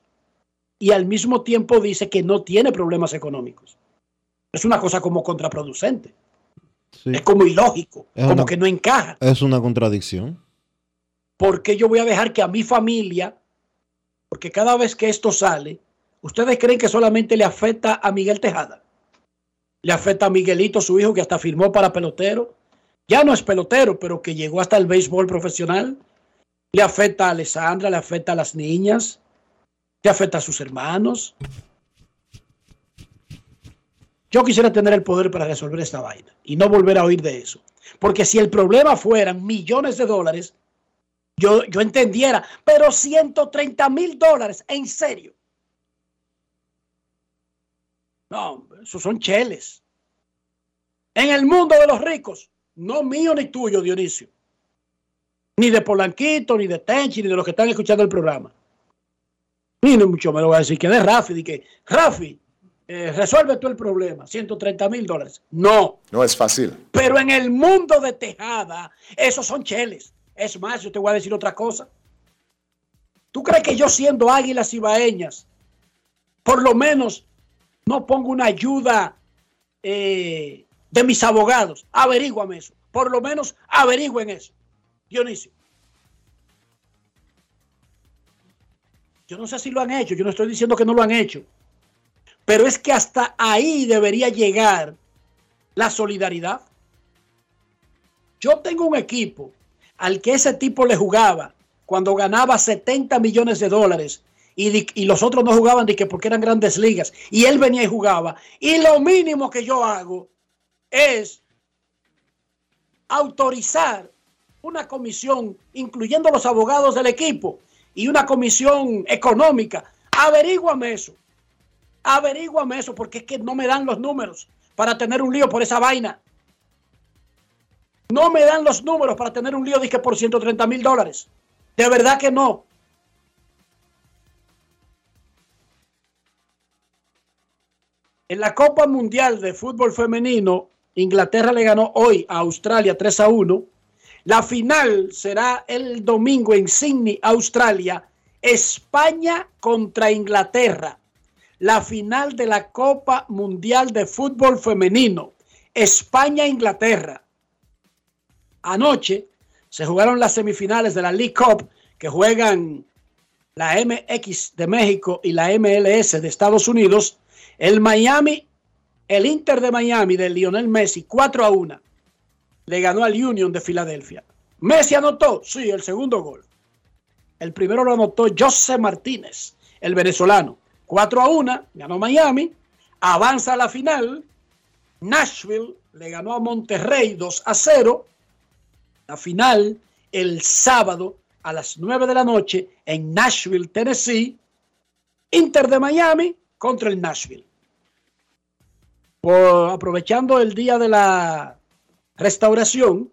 [0.77, 3.77] y al mismo tiempo dice que no tiene problemas económicos.
[4.51, 6.13] Es una cosa como contraproducente.
[6.91, 7.11] Sí.
[7.13, 9.17] Es como ilógico, Es como una- que no encaja.
[9.19, 10.37] Es una contradicción.
[11.37, 13.35] ¿Por qué yo voy a dejar que a mi familia,
[14.29, 15.79] porque cada vez que esto sale,
[16.21, 18.83] ustedes creen que solamente le afecta a Miguel Tejada?
[19.81, 22.53] Le afecta a Miguelito, su hijo, que hasta firmó para pelotero.
[23.07, 25.97] Ya no es pelotero, pero que llegó hasta el béisbol profesional.
[26.71, 29.19] Le afecta a Alessandra, le afecta a las niñas,
[30.01, 31.35] le afecta a sus hermanos.
[34.31, 37.37] Yo quisiera tener el poder para resolver esta vaina y no volver a oír de
[37.37, 37.61] eso.
[37.99, 40.55] Porque si el problema fueran millones de dólares,
[41.37, 45.35] yo, yo entendiera, pero 130 mil dólares, en serio.
[48.31, 49.83] No, esos son cheles.
[51.13, 54.27] En el mundo de los ricos, no mío ni tuyo, Dionisio.
[55.57, 58.51] Ni de Polanquito, ni de Tenchi, ni de los que están escuchando el programa.
[59.83, 62.39] Ni no mucho me lo voy a decir que de Rafi, de que Rafi,
[62.87, 65.41] eh, resuelve tú el problema, 130 mil dólares.
[65.51, 66.73] No, No es fácil.
[66.91, 70.13] pero en el mundo de Tejada, esos son cheles.
[70.35, 71.87] Es más, yo te voy a decir otra cosa.
[73.31, 75.47] ¿Tú crees que yo siendo águilas ibaeñas,
[76.43, 77.25] por lo menos
[77.85, 79.15] no pongo una ayuda
[79.81, 81.85] eh, de mis abogados?
[81.91, 82.73] Averíguame eso.
[82.91, 84.53] Por lo menos averigüen eso.
[85.09, 85.51] Dionisio.
[89.27, 91.09] Yo no sé si lo han hecho, yo no estoy diciendo que no lo han
[91.09, 91.41] hecho.
[92.45, 94.93] Pero es que hasta ahí debería llegar
[95.73, 96.61] la solidaridad.
[98.39, 99.51] Yo tengo un equipo
[99.97, 101.55] al que ese tipo le jugaba
[101.87, 104.21] cuando ganaba 70 millones de dólares
[104.55, 107.81] y, y los otros no jugaban de que porque eran grandes ligas y él venía
[107.81, 108.35] y jugaba.
[108.59, 110.32] Y lo mínimo que yo hago
[110.93, 111.41] es
[113.09, 114.09] autorizar
[114.61, 117.59] una comisión, incluyendo los abogados del equipo
[117.95, 119.91] y una comisión económica.
[120.11, 121.13] Averíguame eso.
[122.03, 125.63] Averíguame eso porque es que no me dan los números para tener un lío por
[125.63, 126.19] esa vaina.
[128.09, 131.27] No me dan los números para tener un lío que por 130 mil dólares.
[131.75, 132.65] De verdad que no.
[138.29, 143.27] En la Copa Mundial de Fútbol Femenino, Inglaterra le ganó hoy a Australia 3 a
[143.29, 143.63] 1.
[144.25, 148.07] La final será el domingo en Sydney, Australia.
[148.41, 150.99] España contra Inglaterra.
[151.59, 155.33] La final de la Copa Mundial de Fútbol Femenino.
[155.73, 157.23] España-Inglaterra.
[158.61, 159.27] Anoche
[159.69, 161.67] se jugaron las semifinales de la League Cup
[161.97, 162.85] que juegan
[163.55, 167.17] la MX de México y la MLS de Estados Unidos.
[167.57, 168.47] El Miami,
[169.07, 171.79] el Inter de Miami de Lionel Messi, 4 a 1.
[172.65, 174.23] Le ganó al Union de Filadelfia.
[174.59, 176.45] Messi anotó, sí, el segundo gol.
[177.39, 180.57] El primero lo anotó José Martínez, el venezolano.
[180.85, 182.53] 4 a 1, ganó Miami.
[183.01, 184.23] Avanza a la final.
[185.01, 188.05] Nashville le ganó a Monterrey 2 a 0.
[189.07, 189.77] La final
[190.11, 194.37] el sábado a las 9 de la noche en Nashville, Tennessee.
[195.31, 197.43] Inter de Miami contra el Nashville.
[199.25, 201.57] Aprovechando el día de la
[202.17, 203.09] restauración,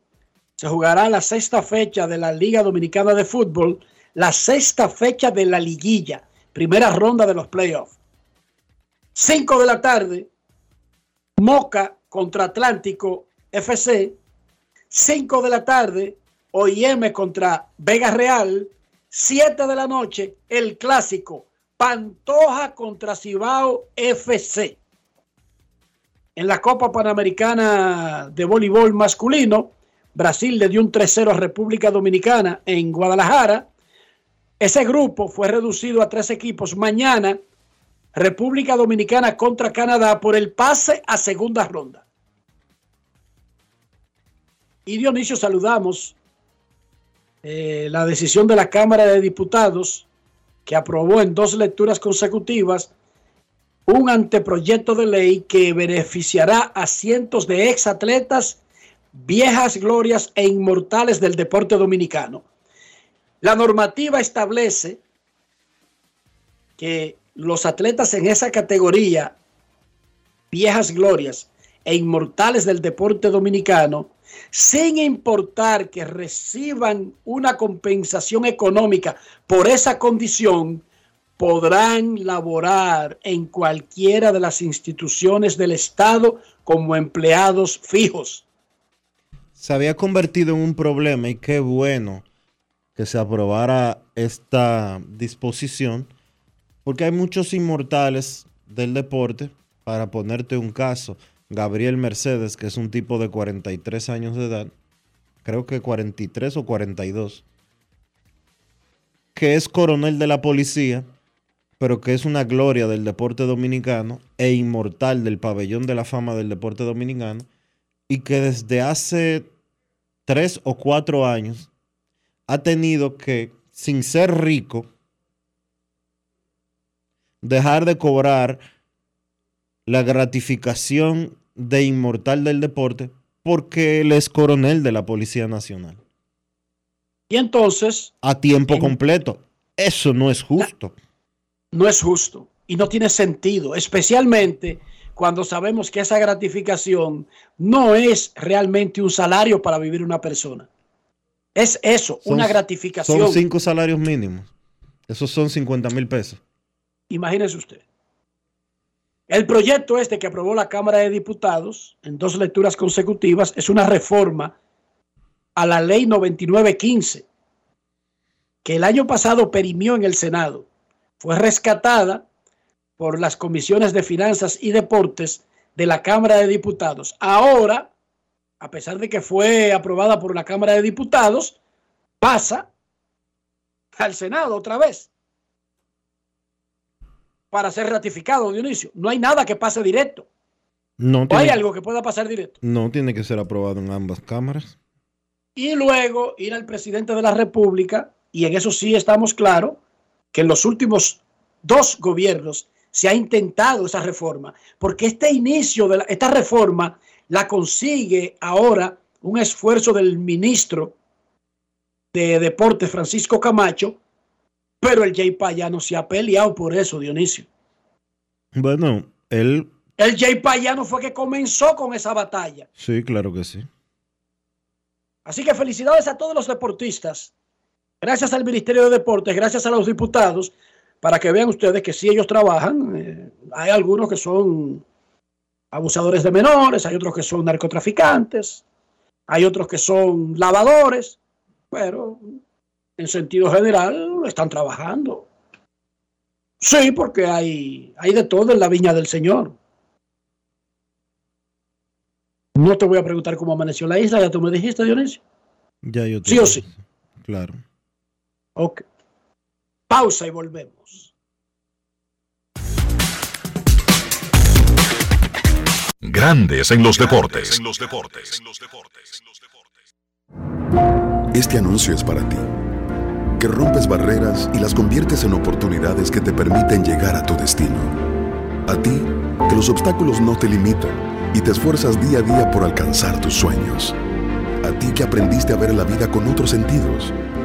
[0.56, 3.78] se jugará la sexta fecha de la Liga Dominicana de Fútbol,
[4.14, 7.96] la sexta fecha de la liguilla, primera ronda de los playoffs.
[9.12, 10.28] 5 de la tarde,
[11.36, 14.12] Moca contra Atlántico FC.
[14.88, 16.18] 5 de la tarde,
[16.50, 18.68] OIM contra Vega Real.
[19.08, 21.46] 7 de la noche, el clásico,
[21.76, 24.76] Pantoja contra Cibao FC.
[26.40, 29.72] En la Copa Panamericana de Voleibol Masculino,
[30.14, 33.68] Brasil le dio un 3-0 a República Dominicana en Guadalajara.
[34.58, 36.78] Ese grupo fue reducido a tres equipos.
[36.78, 37.38] Mañana,
[38.14, 42.06] República Dominicana contra Canadá por el pase a segunda ronda.
[44.86, 46.16] Y Dionisio, saludamos
[47.42, 50.06] eh, la decisión de la Cámara de Diputados
[50.64, 52.94] que aprobó en dos lecturas consecutivas
[53.86, 58.58] un anteproyecto de ley que beneficiará a cientos de exatletas,
[59.12, 62.42] viejas glorias e inmortales del deporte dominicano.
[63.40, 65.00] La normativa establece
[66.76, 69.36] que los atletas en esa categoría,
[70.50, 71.50] viejas glorias
[71.84, 74.08] e inmortales del deporte dominicano,
[74.50, 79.16] sin importar que reciban una compensación económica
[79.46, 80.82] por esa condición,
[81.40, 88.44] podrán laborar en cualquiera de las instituciones del Estado como empleados fijos.
[89.54, 92.24] Se había convertido en un problema y qué bueno
[92.94, 96.08] que se aprobara esta disposición,
[96.84, 99.48] porque hay muchos inmortales del deporte
[99.82, 101.16] para ponerte un caso,
[101.48, 104.66] Gabriel Mercedes, que es un tipo de 43 años de edad,
[105.42, 107.44] creo que 43 o 42,
[109.32, 111.02] que es coronel de la policía,
[111.80, 116.34] pero que es una gloria del deporte dominicano e inmortal del pabellón de la fama
[116.34, 117.46] del deporte dominicano,
[118.06, 119.46] y que desde hace
[120.26, 121.70] tres o cuatro años
[122.46, 124.92] ha tenido que, sin ser rico,
[127.40, 128.58] dejar de cobrar
[129.86, 133.10] la gratificación de inmortal del deporte
[133.42, 135.96] porque él es coronel de la Policía Nacional.
[137.30, 138.12] Y entonces...
[138.20, 139.40] A tiempo completo.
[139.78, 140.92] Eso no es justo.
[141.72, 144.80] No es justo y no tiene sentido, especialmente
[145.14, 147.26] cuando sabemos que esa gratificación
[147.58, 150.68] no es realmente un salario para vivir una persona.
[151.54, 153.18] Es eso, Son- una gratificación.
[153.18, 154.46] Son cinco salarios mínimos.
[155.06, 156.40] Esos son 50 mil pesos.
[157.08, 157.80] Imagínese usted.
[159.28, 163.86] El proyecto este que aprobó la Cámara de Diputados en dos lecturas consecutivas es una
[163.86, 164.58] reforma
[165.54, 167.26] a la ley 9915
[168.62, 170.66] que el año pasado perimió en el Senado.
[171.20, 172.26] Fue rescatada
[172.96, 175.44] por las comisiones de finanzas y deportes
[175.76, 177.14] de la Cámara de Diputados.
[177.20, 177.92] Ahora,
[178.58, 181.60] a pesar de que fue aprobada por la Cámara de Diputados,
[182.18, 182.70] pasa
[183.98, 185.10] al Senado otra vez
[187.50, 188.90] para ser ratificado, Dionisio.
[188.94, 190.26] No hay nada que pase directo.
[190.96, 192.60] No O hay algo que pueda pasar directo.
[192.62, 194.78] no tiene que ser aprobado en ambas cámaras.
[195.54, 199.72] Y luego ir al presidente de la República, y en eso sí estamos claros,
[200.32, 201.20] que en los últimos
[201.62, 207.46] dos gobiernos se ha intentado esa reforma, porque este inicio de la- esta reforma la
[207.46, 210.96] consigue ahora un esfuerzo del ministro
[212.12, 213.96] de Deportes, Francisco Camacho,
[214.80, 217.44] pero el JPA ya no se ha peleado por eso, Dionisio.
[218.54, 222.68] Bueno, él, El JPA ya no fue que comenzó con esa batalla.
[222.72, 223.62] sí, claro que sí.
[225.24, 227.34] Así que felicidades a todos los deportistas.
[228.00, 230.52] Gracias al Ministerio de Deportes, gracias a los diputados,
[231.00, 232.96] para que vean ustedes que sí ellos trabajan.
[232.96, 234.84] Eh, hay algunos que son
[235.70, 238.64] abusadores de menores, hay otros que son narcotraficantes,
[239.26, 241.18] hay otros que son lavadores,
[241.68, 242.18] pero
[242.96, 245.26] en sentido general están trabajando.
[246.58, 249.52] Sí, porque hay, hay de todo en la viña del Señor.
[252.54, 255.22] No te voy a preguntar cómo amaneció la isla, ya tú me dijiste, Dionisio.
[255.82, 256.64] Ya yo te Sí o sí.
[257.24, 257.54] Claro.
[258.54, 258.82] Ok.
[259.88, 261.14] Pausa y volvemos.
[266.00, 267.60] Grandes en los deportes.
[271.34, 272.36] Este anuncio es para ti,
[273.38, 277.78] que rompes barreras y las conviertes en oportunidades que te permiten llegar a tu destino.
[278.66, 279.02] A ti,
[279.48, 283.34] que los obstáculos no te limitan y te esfuerzas día a día por alcanzar tus
[283.34, 283.94] sueños.
[284.64, 287.12] A ti que aprendiste a ver la vida con otros sentidos,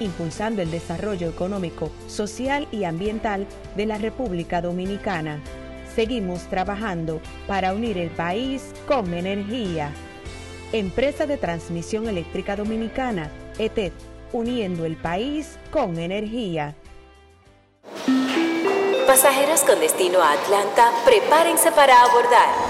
[0.00, 3.46] impulsando el desarrollo económico, social y ambiental
[3.76, 5.40] de la República Dominicana.
[5.94, 9.92] Seguimos trabajando para unir el país con energía.
[10.72, 13.92] Empresa de Transmisión Eléctrica Dominicana, ETED,
[14.32, 16.76] uniendo el país con energía.
[19.06, 22.69] Pasajeros con destino a Atlanta, prepárense para abordar.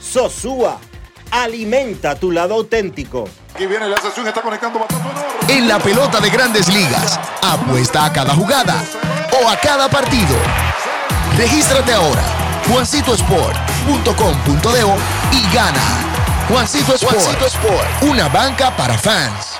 [0.00, 0.78] Sosúa,
[1.30, 3.28] alimenta tu lado auténtico.
[3.54, 4.80] Aquí viene la sesión, está conectando
[5.48, 8.82] En la pelota de grandes ligas, apuesta a cada jugada
[9.42, 10.36] o a cada partido.
[11.36, 12.22] Regístrate ahora,
[12.68, 14.80] juancitosport.com.de
[15.32, 15.80] y gana.
[16.48, 19.59] Juancito Sport, Juancito Sport, una banca para fans.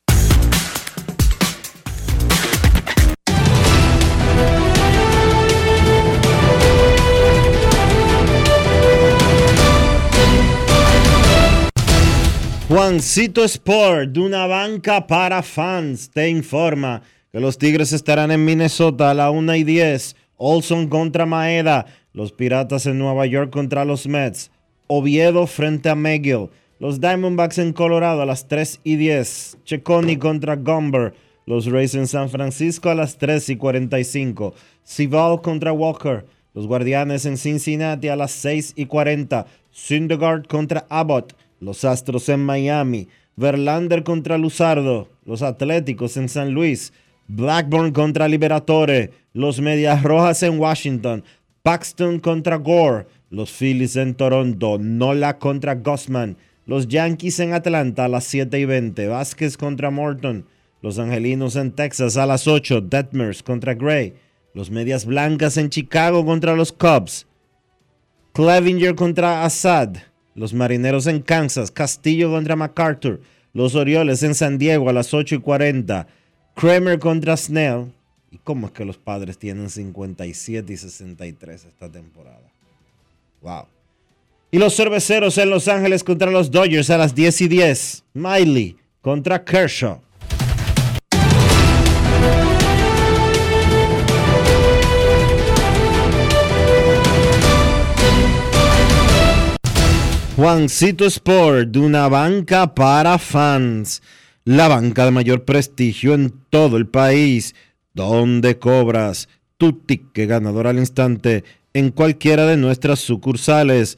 [12.71, 19.11] Juancito Sport, de una banca para fans, te informa que los Tigres estarán en Minnesota
[19.11, 20.15] a la 1 y 10.
[20.37, 21.85] Olson contra Maeda.
[22.13, 24.51] Los Piratas en Nueva York contra los Mets.
[24.87, 26.49] Oviedo frente a McGill.
[26.81, 29.59] Los Diamondbacks en Colorado a las 3 y 10.
[29.65, 31.13] Checoni contra Gumber.
[31.45, 34.55] Los Rays en San Francisco a las 3 y 45.
[34.81, 36.25] Sival contra Walker.
[36.55, 39.45] Los Guardianes en Cincinnati a las 6 y 40.
[39.69, 41.35] Syndergaard contra Abbott.
[41.59, 43.09] Los Astros en Miami.
[43.35, 45.07] Verlander contra Luzardo.
[45.23, 46.93] Los Atléticos en San Luis.
[47.27, 49.11] Blackburn contra Liberatore.
[49.33, 51.23] Los Medias Rojas en Washington.
[51.61, 53.05] Paxton contra Gore.
[53.29, 54.79] Los Phillies en Toronto.
[54.79, 56.37] Nola contra Gossman.
[56.65, 59.07] Los Yankees en Atlanta a las 7 y 20.
[59.07, 60.45] Vázquez contra Morton.
[60.81, 62.81] Los Angelinos en Texas a las 8.
[62.81, 64.13] Detmers contra Gray.
[64.53, 67.27] Los Medias Blancas en Chicago contra los Cubs.
[68.33, 69.97] Clevinger contra Assad.
[70.33, 73.21] Los Marineros en Kansas, Castillo contra MacArthur.
[73.53, 76.07] Los Orioles en San Diego a las 8 y 40.
[76.55, 77.91] Kramer contra Snell.
[78.29, 82.49] ¿Y cómo es que los padres tienen 57 y 63 esta temporada?
[83.41, 83.65] Wow.
[84.53, 88.03] Y los cerveceros en Los Ángeles contra los Dodgers a las 10 y 10.
[88.13, 90.01] Miley contra Kershaw.
[100.35, 104.01] Juancito Sport, de una banca para fans.
[104.43, 107.55] La banca de mayor prestigio en todo el país,
[107.93, 113.97] donde cobras tu ticket ganador al instante en cualquiera de nuestras sucursales.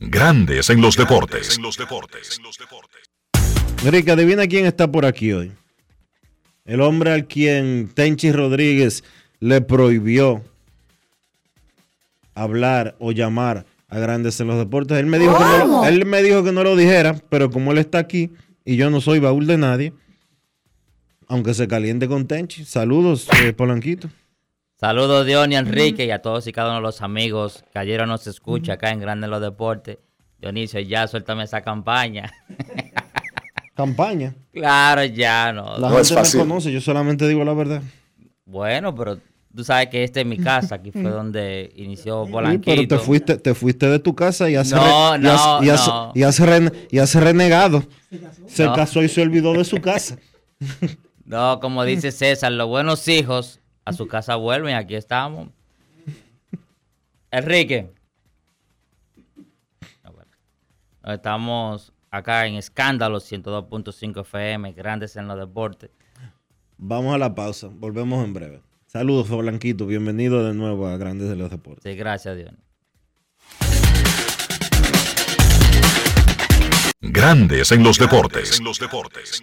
[0.00, 1.58] Grandes en los deportes.
[3.84, 5.50] Enrique, adivina quién está por aquí hoy.
[6.64, 9.02] El hombre al quien Tenchi Rodríguez
[9.40, 10.44] le prohibió
[12.34, 14.98] hablar o llamar a Grandes en los deportes.
[14.98, 17.78] Él me dijo, que no, él me dijo que no lo dijera, pero como él
[17.78, 18.30] está aquí
[18.64, 19.92] y yo no soy baúl de nadie,
[21.26, 22.64] aunque se caliente con Tenchi.
[22.64, 24.08] Saludos, eh, Polanquito.
[24.80, 28.28] Saludos, Diony, Enrique y a todos y cada uno de los amigos que ayer nos
[28.28, 29.98] escucha acá en Grandes en los Deportes.
[30.40, 32.32] Dionisio, ya suéltame esa campaña.
[33.74, 34.36] ¿Campaña?
[34.52, 35.78] Claro, ya no.
[35.78, 37.82] La gente me conoce, yo solamente digo la verdad.
[38.44, 39.18] Bueno, pero
[39.52, 42.70] tú sabes que esta es mi casa, aquí fue donde inició Polanquito.
[42.70, 45.70] Sí, pero te fuiste, te fuiste de tu casa y has, no, re, no, y
[45.70, 46.12] has, no.
[46.14, 47.82] y has, ren, y has renegado.
[48.10, 50.18] Se casó, se casó y se olvidó de su casa.
[51.24, 53.58] no, como dice César, los buenos hijos
[53.88, 55.48] a su casa vuelven, aquí estamos.
[57.30, 57.90] Enrique.
[61.04, 65.90] Estamos acá en Escándalo 102.5 FM, grandes en los deportes.
[66.76, 68.62] Vamos a la pausa, volvemos en breve.
[68.86, 71.82] Saludos, Blanquito, bienvenido de nuevo a Grandes en los Deportes.
[71.82, 72.52] Sí, gracias, Dios.
[77.00, 78.58] Grandes en los deportes.
[78.58, 79.42] En los deportes.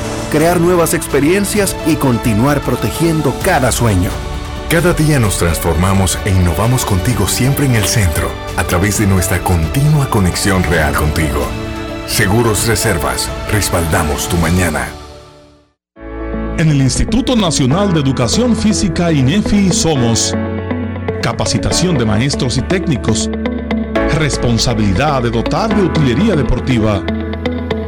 [0.31, 4.09] crear nuevas experiencias y continuar protegiendo cada sueño.
[4.69, 9.43] Cada día nos transformamos e innovamos contigo siempre en el centro, a través de nuestra
[9.43, 11.45] continua conexión real contigo.
[12.07, 14.87] Seguros Reservas, respaldamos tu mañana.
[16.57, 20.33] En el Instituto Nacional de Educación Física INEFI somos
[21.21, 23.29] capacitación de maestros y técnicos,
[24.17, 27.03] responsabilidad de dotar de utilería deportiva,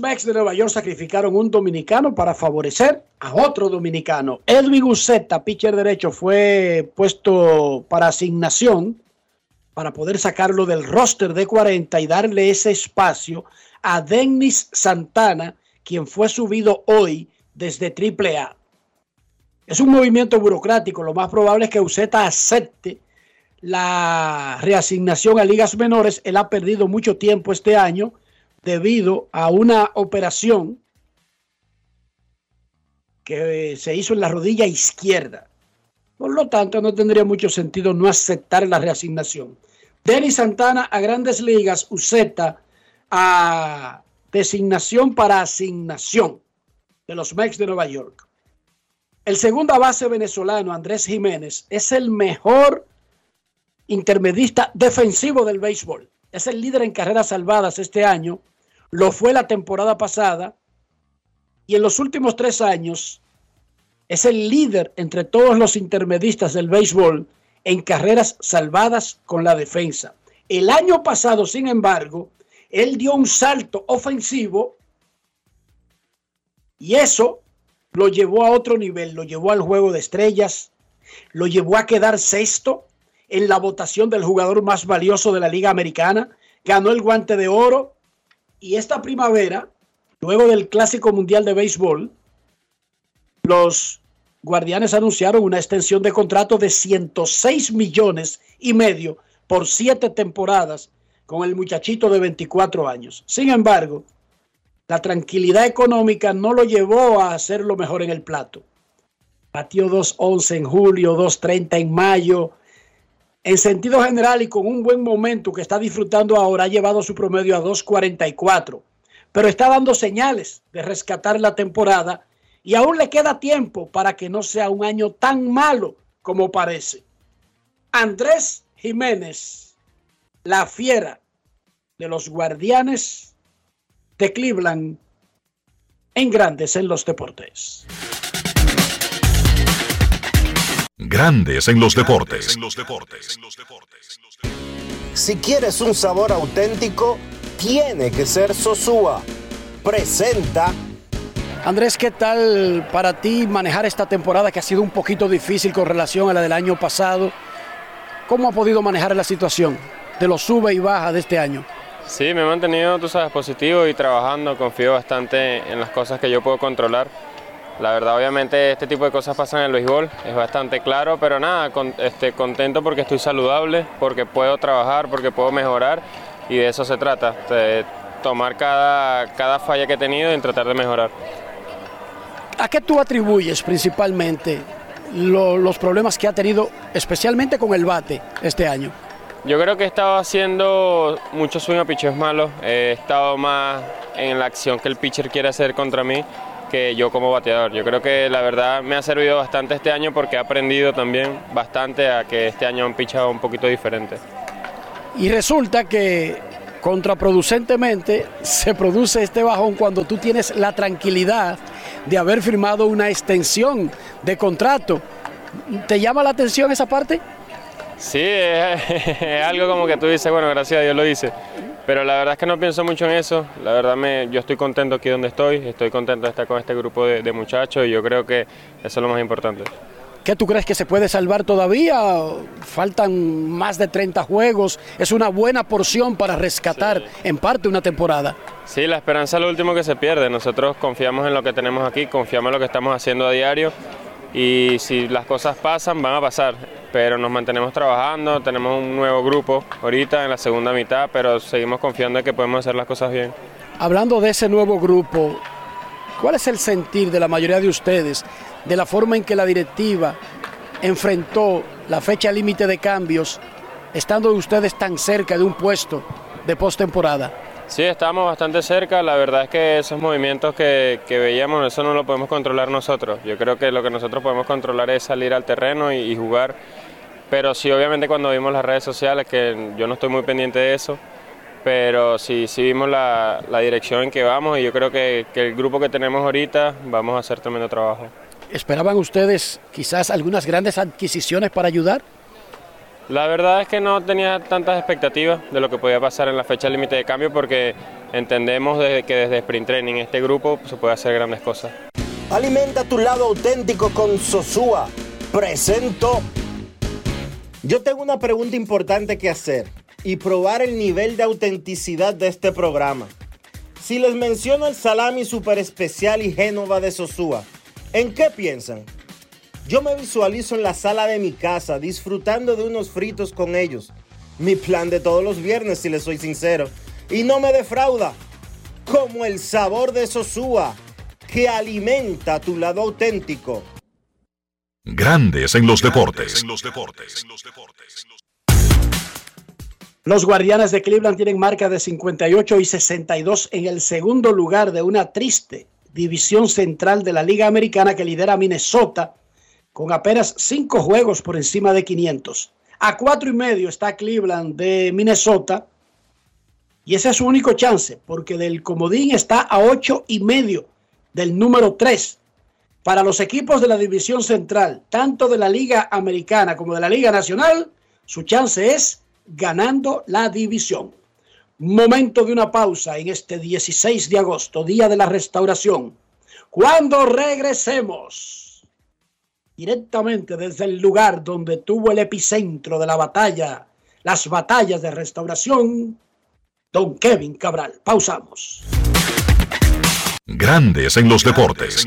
[0.00, 4.40] Mets de Nueva York sacrificaron un dominicano para favorecer a otro dominicano.
[4.46, 9.02] Edwin Uceta, pitcher derecho, fue puesto para asignación
[9.74, 13.44] para poder sacarlo del roster de 40 y darle ese espacio
[13.82, 18.54] a Dennis Santana, quien fue subido hoy desde AAA.
[19.66, 21.02] Es un movimiento burocrático.
[21.02, 23.00] Lo más probable es que Uceta acepte
[23.60, 26.20] la reasignación a ligas menores.
[26.24, 28.12] Él ha perdido mucho tiempo este año
[28.62, 30.78] debido a una operación
[33.24, 35.48] que se hizo en la rodilla izquierda.
[36.16, 39.56] Por lo tanto, no tendría mucho sentido no aceptar la reasignación.
[40.04, 42.60] Denis Santana a grandes ligas, Uceta
[43.10, 46.40] a designación para asignación
[47.06, 48.26] de los Mets de Nueva York.
[49.24, 52.86] El segunda base venezolano, Andrés Jiménez, es el mejor
[53.86, 56.10] intermedista defensivo del béisbol.
[56.32, 58.40] Es el líder en carreras salvadas este año
[58.92, 60.54] lo fue la temporada pasada
[61.66, 63.20] y en los últimos tres años
[64.08, 67.26] es el líder entre todos los intermedistas del béisbol
[67.64, 70.14] en carreras salvadas con la defensa.
[70.48, 72.28] El año pasado, sin embargo,
[72.68, 74.76] él dio un salto ofensivo
[76.78, 77.40] y eso
[77.92, 80.70] lo llevó a otro nivel, lo llevó al juego de estrellas,
[81.32, 82.86] lo llevó a quedar sexto
[83.30, 87.48] en la votación del jugador más valioso de la Liga Americana, ganó el guante de
[87.48, 87.94] oro,
[88.62, 89.68] y esta primavera,
[90.20, 92.12] luego del Clásico Mundial de Béisbol,
[93.42, 94.00] los
[94.40, 100.90] Guardianes anunciaron una extensión de contrato de 106 millones y medio por siete temporadas
[101.26, 103.24] con el muchachito de 24 años.
[103.26, 104.04] Sin embargo,
[104.86, 108.62] la tranquilidad económica no lo llevó a hacer lo mejor en el plato.
[109.52, 112.52] Batió 2.11 en julio, 2.30 en mayo,
[113.44, 117.14] en sentido general y con un buen momento que está disfrutando ahora, ha llevado su
[117.14, 118.80] promedio a 2.44,
[119.32, 122.24] pero está dando señales de rescatar la temporada
[122.62, 127.02] y aún le queda tiempo para que no sea un año tan malo como parece.
[127.90, 129.74] Andrés Jiménez,
[130.44, 131.20] la fiera
[131.98, 133.34] de los guardianes
[134.18, 134.98] de Cleveland
[136.14, 137.86] en grandes en los deportes.
[141.12, 142.58] Grandes en los deportes.
[145.12, 147.18] Si quieres un sabor auténtico,
[147.58, 149.20] tiene que ser Sosúa.
[149.84, 150.72] Presenta.
[151.66, 155.84] Andrés, ¿qué tal para ti manejar esta temporada que ha sido un poquito difícil con
[155.84, 157.30] relación a la del año pasado?
[158.26, 159.76] ¿Cómo ha podido manejar la situación
[160.18, 161.62] de los sube y baja de este año?
[162.06, 164.56] Sí, me he mantenido, tú sabes, positivo y trabajando.
[164.56, 167.06] Confío bastante en las cosas que yo puedo controlar
[167.80, 171.40] la verdad, obviamente, este tipo de cosas pasan en el béisbol, es bastante claro, pero
[171.40, 176.02] nada, este, contento porque estoy saludable, porque puedo trabajar, porque puedo mejorar
[176.48, 177.84] y de eso se trata, de
[178.22, 181.10] tomar cada, cada falla que he tenido y tratar de mejorar.
[182.58, 184.60] ¿A qué tú atribuyes principalmente
[185.14, 188.90] los problemas que ha tenido, especialmente con el bate este año?
[189.44, 193.82] Yo creo que he estado haciendo muchos swing a pitchers malos, he estado más
[194.14, 196.24] en la acción que el pitcher quiere hacer contra mí
[196.72, 197.70] que yo como bateador.
[197.72, 201.38] Yo creo que la verdad me ha servido bastante este año porque he aprendido también
[201.52, 204.16] bastante a que este año han pichado un poquito diferente.
[205.18, 206.40] Y resulta que
[206.80, 211.58] contraproducentemente se produce este bajón cuando tú tienes la tranquilidad
[212.06, 213.90] de haber firmado una extensión
[214.22, 215.02] de contrato.
[215.86, 217.20] ¿Te llama la atención esa parte?
[217.98, 221.30] Sí, es, algo como que tú dices, bueno, gracias a Dios lo hice.
[221.86, 223.44] Pero la verdad es que no pienso mucho en eso.
[223.64, 225.56] La verdad, me, yo estoy contento aquí donde estoy.
[225.66, 228.42] Estoy contento de estar con este grupo de, muchachos y yo creo que
[228.82, 229.64] eso es lo más importante.
[230.22, 232.00] ¿Qué tú crees que se puede salvar todavía?
[232.60, 234.78] Faltan más de 30 juegos.
[234.96, 238.36] Es una buena porción para rescatar en parte una temporada.
[238.64, 240.30] Sí, la esperanza es lo último que se pierde.
[240.30, 243.72] Nosotros confiamos en lo que tenemos aquí, confiamos en lo que estamos haciendo a diario
[244.34, 246.54] y si las cosas pasan, van a pasar.
[246.92, 251.80] Pero nos mantenemos trabajando, tenemos un nuevo grupo ahorita en la segunda mitad, pero seguimos
[251.80, 253.32] confiando en que podemos hacer las cosas bien.
[253.78, 255.40] Hablando de ese nuevo grupo,
[256.20, 258.24] ¿cuál es el sentir de la mayoría de ustedes
[258.64, 260.14] de la forma en que la directiva
[260.82, 263.40] enfrentó la fecha límite de cambios,
[263.94, 266.02] estando ustedes tan cerca de un puesto
[266.46, 267.32] de postemporada?
[267.66, 269.02] Sí, estamos bastante cerca.
[269.02, 273.20] La verdad es que esos movimientos que, veíamos, eso no lo podemos controlar nosotros.
[273.24, 276.54] Yo creo que lo que nosotros podemos controlar es salir al terreno y, jugar.
[277.30, 280.74] Pero sí, obviamente cuando vimos las redes sociales, que yo no estoy muy pendiente de
[280.74, 280.98] eso,
[281.64, 285.54] pero sí, sí vimos la, dirección en que vamos y yo creo que, que el
[285.54, 288.06] grupo que tenemos ahorita vamos a hacer tremendo trabajo.
[288.50, 292.02] ¿Esperaban ustedes quizás algunas grandes adquisiciones para ayudar?
[293.12, 296.44] La verdad es que no tenía tantas expectativas de lo que podía pasar en la
[296.44, 297.74] fecha límite de cambio porque
[298.10, 301.72] entendemos que desde Sprint Training este grupo se puede hacer grandes cosas.
[302.30, 304.88] Alimenta tu lado auténtico con Sosúa.
[305.30, 306.22] Presento.
[307.62, 309.66] Yo tengo una pregunta importante que hacer
[310.04, 313.08] y probar el nivel de autenticidad de este programa.
[313.78, 317.44] Si les menciono el salami super especial y Génova de Sosúa,
[317.92, 318.86] ¿en qué piensan?
[319.68, 323.92] Yo me visualizo en la sala de mi casa disfrutando de unos fritos con ellos.
[324.38, 326.68] Mi plan de todos los viernes, si les soy sincero.
[327.10, 328.12] Y no me defrauda.
[328.90, 330.74] Como el sabor de Sosúa,
[331.32, 333.62] que alimenta tu lado auténtico.
[334.84, 336.42] Grandes en los deportes.
[340.04, 344.82] Los Guardianes de Cleveland tienen marca de 58 y 62 en el segundo lugar de
[344.82, 349.14] una triste división central de la Liga Americana que lidera Minnesota
[349.72, 352.52] con apenas cinco juegos por encima de 500.
[352.78, 355.66] A cuatro y medio está Cleveland de Minnesota.
[356.84, 360.66] Y ese es su único chance, porque del comodín está a ocho y medio
[361.12, 362.18] del número tres.
[362.82, 366.88] Para los equipos de la división central, tanto de la Liga Americana como de la
[366.88, 367.70] Liga Nacional,
[368.04, 370.92] su chance es ganando la división.
[371.58, 375.96] Momento de una pausa en este 16 de agosto, día de la restauración.
[376.50, 378.51] Cuando regresemos
[379.56, 383.66] directamente desde el lugar donde tuvo el epicentro de la batalla,
[384.02, 385.98] las batallas de restauración,
[386.72, 387.80] don Kevin Cabral.
[387.84, 388.64] Pausamos.
[390.26, 391.86] Grandes en los deportes.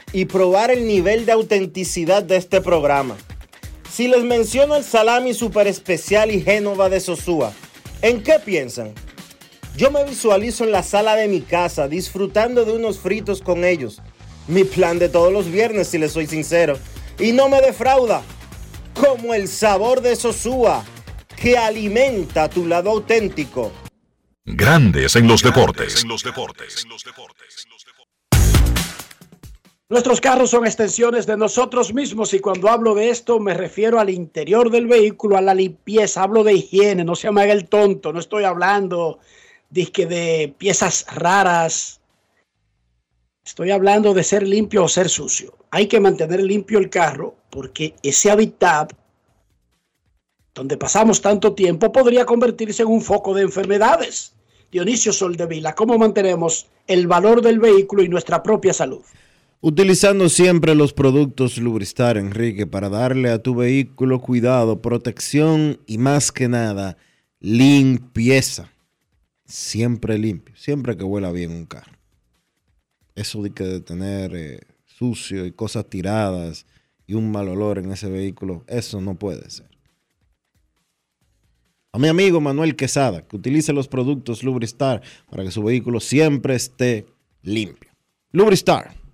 [0.13, 3.15] y probar el nivel de autenticidad de este programa.
[3.91, 7.53] Si les menciono el salami super especial y Génova de Sosúa,
[8.01, 8.93] ¿en qué piensan?
[9.75, 14.01] Yo me visualizo en la sala de mi casa disfrutando de unos fritos con ellos.
[14.47, 16.77] Mi plan de todos los viernes, si les soy sincero.
[17.19, 18.21] Y no me defrauda.
[18.93, 20.83] Como el sabor de Sosúa,
[21.35, 23.71] que alimenta tu lado auténtico.
[24.45, 26.05] Grandes en los deportes.
[29.91, 34.09] Nuestros carros son extensiones de nosotros mismos y cuando hablo de esto me refiero al
[34.09, 38.13] interior del vehículo, a la limpieza, hablo de higiene, no se me haga el tonto,
[38.13, 39.19] no estoy hablando
[39.69, 41.99] de, de piezas raras,
[43.43, 45.57] estoy hablando de ser limpio o ser sucio.
[45.71, 48.93] Hay que mantener limpio el carro porque ese hábitat
[50.55, 54.35] donde pasamos tanto tiempo podría convertirse en un foco de enfermedades.
[54.71, 59.03] Dionisio Soldevila, ¿cómo mantenemos el valor del vehículo y nuestra propia salud?
[59.63, 66.31] Utilizando siempre los productos Lubristar, Enrique, para darle a tu vehículo cuidado, protección y más
[66.31, 66.97] que nada,
[67.39, 68.71] limpieza.
[69.45, 71.95] Siempre limpio, siempre que huela bien un carro.
[73.13, 76.65] Eso de que de tener eh, sucio y cosas tiradas
[77.05, 79.69] y un mal olor en ese vehículo, eso no puede ser.
[81.91, 86.55] A mi amigo Manuel Quesada, que utilice los productos Lubristar para que su vehículo siempre
[86.55, 87.05] esté
[87.43, 87.91] limpio.
[88.31, 89.00] Lubristar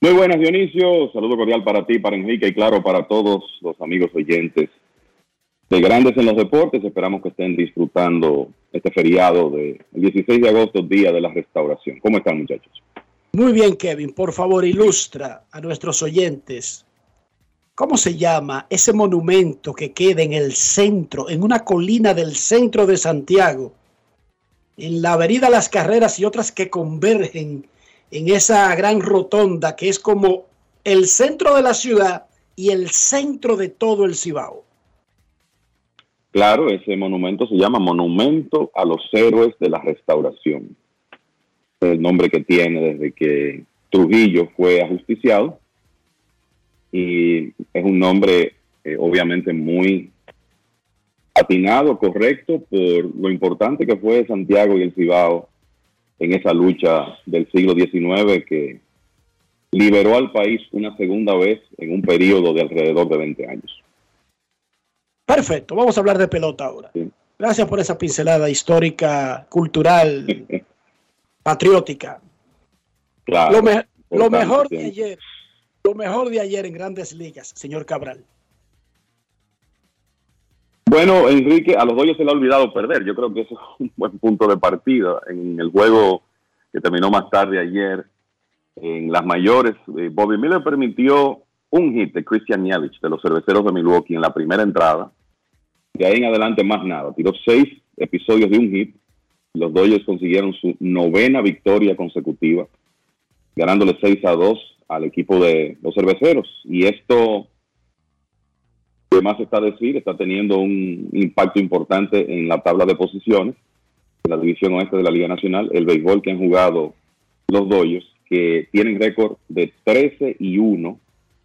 [0.00, 1.10] Muy buenas, Dionisio.
[1.12, 4.70] Saludo cordial para ti, para Enrique y claro, para todos los amigos oyentes
[5.68, 6.84] de Grandes en los Deportes.
[6.84, 11.98] Esperamos que estén disfrutando este feriado del 16 de agosto, Día de la Restauración.
[12.00, 12.82] ¿Cómo están, muchachos?
[13.32, 14.12] Muy bien, Kevin.
[14.12, 16.86] Por favor, ilustra a nuestros oyentes
[17.78, 22.86] ¿Cómo se llama ese monumento que queda en el centro, en una colina del centro
[22.88, 23.72] de Santiago?
[24.76, 27.68] En la avenida Las Carreras y otras que convergen
[28.10, 30.46] en esa gran rotonda que es como
[30.84, 34.64] el centro de la ciudad y el centro de todo el Cibao.
[36.30, 40.76] Claro, ese monumento se llama Monumento a los Héroes de la Restauración.
[41.80, 45.58] Es el nombre que tiene desde que Trujillo fue ajusticiado.
[46.92, 48.54] Y es un nombre
[48.84, 50.10] eh, obviamente muy
[51.34, 55.48] atinado, correcto, por lo importante que fue Santiago y el Cibao
[56.18, 58.80] en esa lucha del siglo XIX que
[59.70, 63.82] liberó al país una segunda vez en un periodo de alrededor de 20 años.
[65.26, 66.90] Perfecto, vamos a hablar de pelota ahora.
[67.38, 70.46] Gracias por esa pincelada histórica, cultural,
[71.42, 72.20] patriótica.
[73.24, 75.18] Claro, lo, lo mejor de ayer,
[75.84, 78.24] lo mejor de ayer en grandes ligas, señor Cabral.
[80.88, 83.04] Bueno, Enrique, a los Dodgers se le ha olvidado perder.
[83.04, 85.20] Yo creo que eso es un buen punto de partida.
[85.28, 86.22] En el juego
[86.72, 88.06] que terminó más tarde ayer,
[88.76, 93.66] en las mayores, eh, Bobby Miller permitió un hit de Christian Yelich de los cerveceros
[93.66, 95.12] de Milwaukee en la primera entrada.
[95.92, 97.12] De ahí en adelante más nada.
[97.14, 97.66] Tiró seis
[97.98, 98.96] episodios de un hit.
[99.52, 102.66] Los Dodgers consiguieron su novena victoria consecutiva,
[103.54, 104.58] ganándole 6 a 2
[104.88, 106.48] al equipo de los cerveceros.
[106.64, 107.48] Y esto
[109.22, 113.54] más está decir, está teniendo un impacto importante en la tabla de posiciones,
[114.24, 116.94] en la división oeste de la Liga Nacional, el béisbol que han jugado
[117.48, 120.98] los Dodgers, que tienen récord de 13 y 1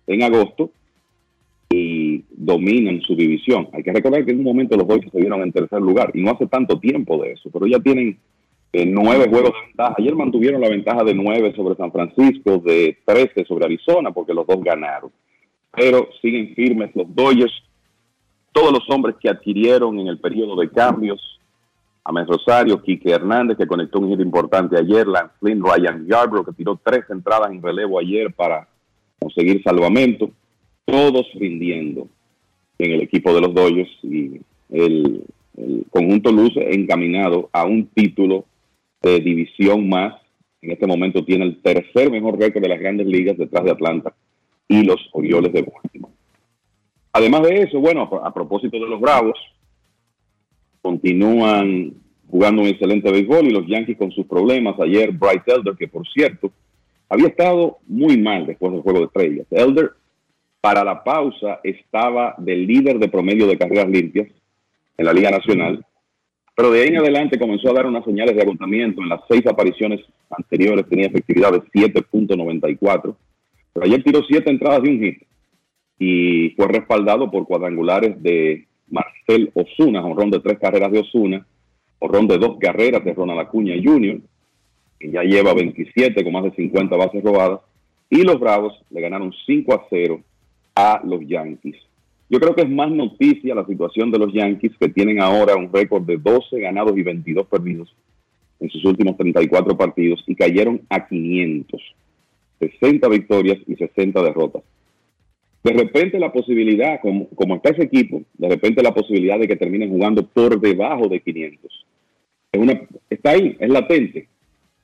[0.08, 0.72] en agosto
[1.70, 3.70] y dominan su división.
[3.74, 6.22] Hay que recordar que en un momento los Dodgers se vieron en tercer lugar y
[6.22, 8.18] no hace tanto tiempo de eso, pero ya tienen
[8.74, 9.96] eh, nueve juegos de ventaja.
[9.98, 14.46] Ayer mantuvieron la ventaja de nueve sobre San Francisco, de 13 sobre Arizona, porque los
[14.46, 15.12] dos ganaron
[15.76, 17.54] pero siguen firmes los Dodgers.
[18.52, 21.40] Todos los hombres que adquirieron en el periodo de cambios,
[22.04, 26.54] Amés Rosario, Quique Hernández, que conectó un hit importante ayer, Lance Flynn, Ryan Yarbrough, que
[26.54, 28.68] tiró tres entradas en relevo ayer para
[29.20, 30.30] conseguir salvamento,
[30.86, 32.08] todos rindiendo
[32.78, 35.24] en el equipo de los Dodgers y el,
[35.58, 38.46] el conjunto luce encaminado a un título
[39.02, 40.14] de división más.
[40.62, 44.14] En este momento tiene el tercer mejor récord de las grandes ligas detrás de Atlanta
[44.74, 46.14] y los Orioles de Baltimore.
[47.12, 49.38] Además de eso, bueno, a, propósito de los Bravos,
[50.82, 51.94] continúan
[52.30, 54.80] jugando un excelente béisbol y los Yankees con sus problemas.
[54.80, 56.52] Ayer Bright Elder, que por cierto
[57.08, 59.46] había estado muy mal después del juego de estrellas.
[59.52, 59.92] Elder,
[60.60, 64.28] para la pausa, estaba del líder de promedio de carreras limpias
[64.98, 65.86] en la Liga Nacional,
[66.56, 69.02] pero de ahí en adelante comenzó a dar unas señales de agotamiento.
[69.02, 70.00] En las seis apariciones
[70.32, 73.16] anteriores tenía efectividad de 7.94
[73.74, 75.24] pero ayer tiró siete entradas de un hit
[76.00, 81.46] y fue respaldado por cuadrangulares de Marcel Osuna, honrón de tres carreras de Osuna,
[82.00, 84.20] honrón de dos carreras de Ronald Acuña Jr.,
[85.00, 87.62] que ya lleva 27 con más de 50 bases robadas,
[88.10, 90.22] y los Bravos le ganaron 5 a 0
[90.76, 91.78] a los Yankees.
[92.30, 95.72] Yo creo que es más noticia la situación de los Yankees que tienen ahora un
[95.72, 97.94] récord de 12 ganados y 22 perdidos
[98.60, 101.82] en sus últimos 34 partidos y cayeron a 500,
[102.60, 104.64] 60 victorias y 60 derrotas.
[105.64, 109.56] De repente la posibilidad, como, como está ese equipo, de repente la posibilidad de que
[109.56, 111.86] terminen jugando por debajo de 500.
[112.52, 114.28] Es una, está ahí, es latente.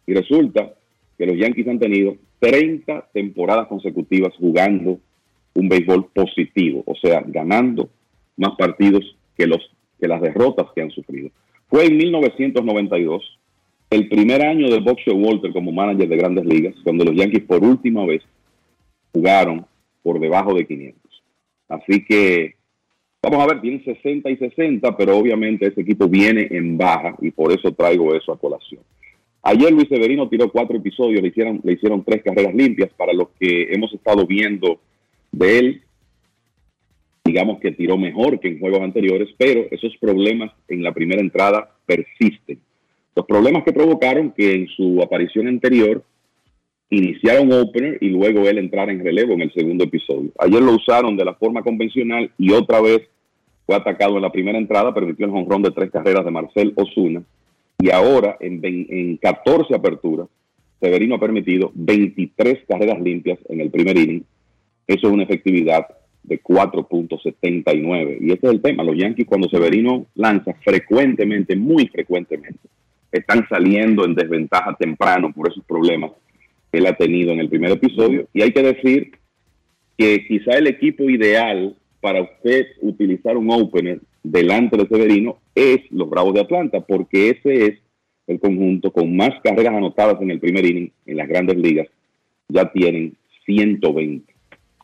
[0.07, 0.73] Y resulta
[1.17, 4.99] que los Yankees han tenido 30 temporadas consecutivas jugando
[5.53, 7.89] un béisbol positivo, o sea, ganando
[8.37, 9.59] más partidos que, los,
[9.99, 11.29] que las derrotas que han sufrido.
[11.67, 13.38] Fue en 1992,
[13.89, 17.63] el primer año de Bob Walter como manager de grandes ligas, cuando los Yankees por
[17.63, 18.21] última vez
[19.11, 19.65] jugaron
[20.03, 21.23] por debajo de 500.
[21.69, 22.55] Así que,
[23.21, 27.31] vamos a ver, tienen 60 y 60, pero obviamente ese equipo viene en baja y
[27.31, 28.81] por eso traigo eso a colación.
[29.41, 33.29] Ayer Luis Severino tiró cuatro episodios, le hicieron, le hicieron tres carreras limpias para los
[33.39, 34.79] que hemos estado viendo
[35.31, 35.81] de él.
[37.23, 41.75] Digamos que tiró mejor que en juegos anteriores, pero esos problemas en la primera entrada
[41.85, 42.59] persisten.
[43.15, 46.03] Los problemas que provocaron que en su aparición anterior
[46.89, 50.31] iniciara un opener y luego él entrara en relevo en el segundo episodio.
[50.39, 53.01] Ayer lo usaron de la forma convencional y otra vez
[53.65, 57.21] fue atacado en la primera entrada, permitió el jonrón de tres carreras de Marcel Osuna
[57.77, 60.27] y ahora en, en 14 aperturas,
[60.79, 64.23] Severino ha permitido 23 carreras limpias en el primer inning.
[64.87, 65.87] Eso es una efectividad
[66.23, 68.17] de 4.79.
[68.21, 68.83] Y ese es el tema.
[68.83, 72.59] Los Yankees cuando Severino lanza frecuentemente, muy frecuentemente,
[73.11, 76.11] están saliendo en desventaja temprano por esos problemas
[76.71, 78.27] que él ha tenido en el primer episodio.
[78.33, 79.11] Y hay que decir
[79.97, 86.09] que quizá el equipo ideal para usted utilizar un opener delante de Severino es los
[86.09, 87.79] Bravos de Atlanta, porque ese es
[88.27, 91.87] el conjunto con más carreras anotadas en el primer inning en las grandes ligas.
[92.47, 93.15] Ya tienen
[93.45, 94.31] 120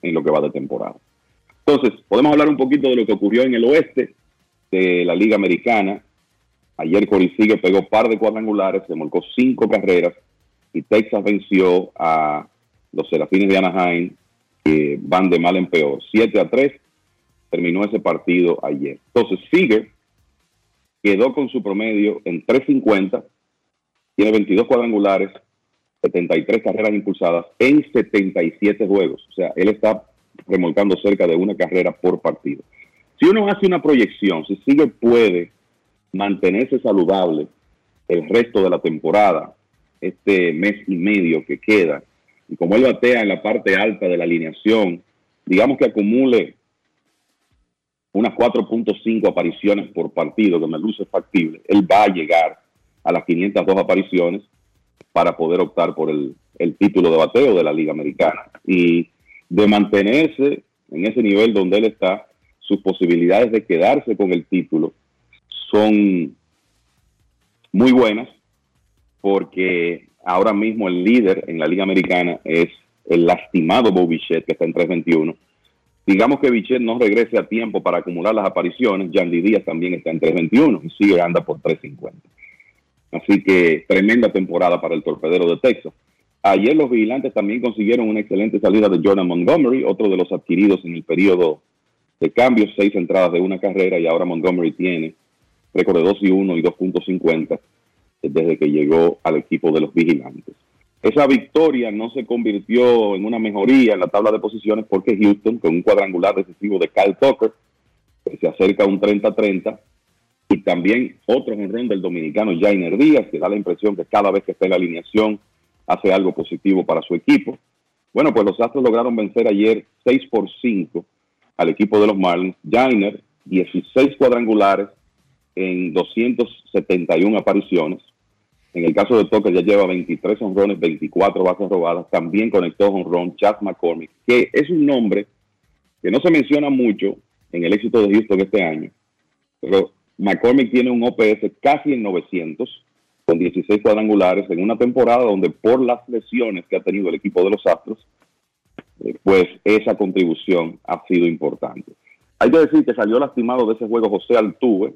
[0.01, 0.95] en lo que va de temporada.
[1.65, 4.13] Entonces, podemos hablar un poquito de lo que ocurrió en el oeste
[4.71, 6.03] de la Liga Americana.
[6.77, 8.93] Ayer Corey Sigue pegó par de cuadrangulares, se
[9.35, 10.13] cinco carreras
[10.73, 12.47] y Texas venció a
[12.91, 14.15] los Serafines de Anaheim,
[14.63, 15.99] que van de mal en peor.
[16.11, 16.73] 7 a 3
[17.49, 18.99] terminó ese partido ayer.
[19.13, 19.91] Entonces, Sigue
[21.01, 23.23] quedó con su promedio en 350,
[24.15, 25.29] tiene 22 cuadrangulares,
[26.01, 29.25] 73 carreras impulsadas en 77 juegos.
[29.29, 30.03] O sea, él está
[30.47, 32.63] remolcando cerca de una carrera por partido.
[33.19, 35.51] Si uno hace una proyección, si Sigue puede
[36.15, 37.47] mantenerse saludable
[38.07, 39.53] el resto de la temporada,
[39.99, 42.03] este mes y medio que queda,
[42.47, 45.01] y como él batea en la parte alta de la alineación,
[45.45, 46.55] digamos que acumule
[48.13, 52.59] unas 4.5 apariciones por partido, que me luce factible, él va a llegar
[53.03, 54.41] a las 502 apariciones
[55.11, 58.43] para poder optar por el, el título de bateo de la Liga Americana.
[58.65, 59.09] Y
[59.49, 62.27] de mantenerse en ese nivel donde él está,
[62.59, 64.93] sus posibilidades de quedarse con el título
[65.71, 66.35] son
[67.71, 68.29] muy buenas
[69.21, 72.69] porque ahora mismo el líder en la Liga Americana es
[73.05, 75.35] el lastimado Bobby que está en 321
[76.05, 79.09] Digamos que Bichet no regrese a tiempo para acumular las apariciones.
[79.11, 82.11] Yandy Díaz también está en 3.21 y sigue anda por 3.50.
[83.11, 85.93] Así que tremenda temporada para el torpedero de Texas.
[86.43, 90.85] Ayer los vigilantes también consiguieron una excelente salida de Jordan Montgomery, otro de los adquiridos
[90.85, 91.61] en el periodo
[92.19, 95.15] de cambios, seis entradas de una carrera y ahora Montgomery tiene
[95.75, 97.59] récord de 2 y 1 y 2.50
[98.23, 100.55] desde que llegó al equipo de los vigilantes.
[101.03, 105.59] Esa victoria no se convirtió en una mejoría en la tabla de posiciones porque Houston,
[105.59, 107.51] con un cuadrangular decisivo de Kyle Tucker,
[108.23, 109.79] que se acerca a un 30-30,
[110.49, 114.43] y también otro jonrón del dominicano Jainer Díaz, que da la impresión que cada vez
[114.43, 115.39] que está en la alineación
[115.85, 117.57] hace algo positivo para su equipo.
[118.13, 121.05] Bueno, pues los Astros lograron vencer ayer 6 por 5
[121.57, 122.55] al equipo de los Marlins.
[122.67, 124.87] Jainer, 16 cuadrangulares
[125.55, 128.01] en 271 apariciones.
[128.73, 132.09] En el caso de Tucker ya lleva 23 honrones, 24 bases robadas.
[132.11, 135.27] También conectó honrón Chad McCormick, que es un nombre
[136.01, 137.15] que no se menciona mucho
[137.53, 138.91] en el éxito de Houston este año.
[139.61, 142.83] Pero McCormick tiene un OPS casi en 900,
[143.25, 147.43] con 16 cuadrangulares, en una temporada donde por las lesiones que ha tenido el equipo
[147.43, 148.05] de los Astros,
[149.03, 151.93] eh, pues esa contribución ha sido importante.
[152.39, 154.93] Hay que decir que salió lastimado de ese juego José Altuve,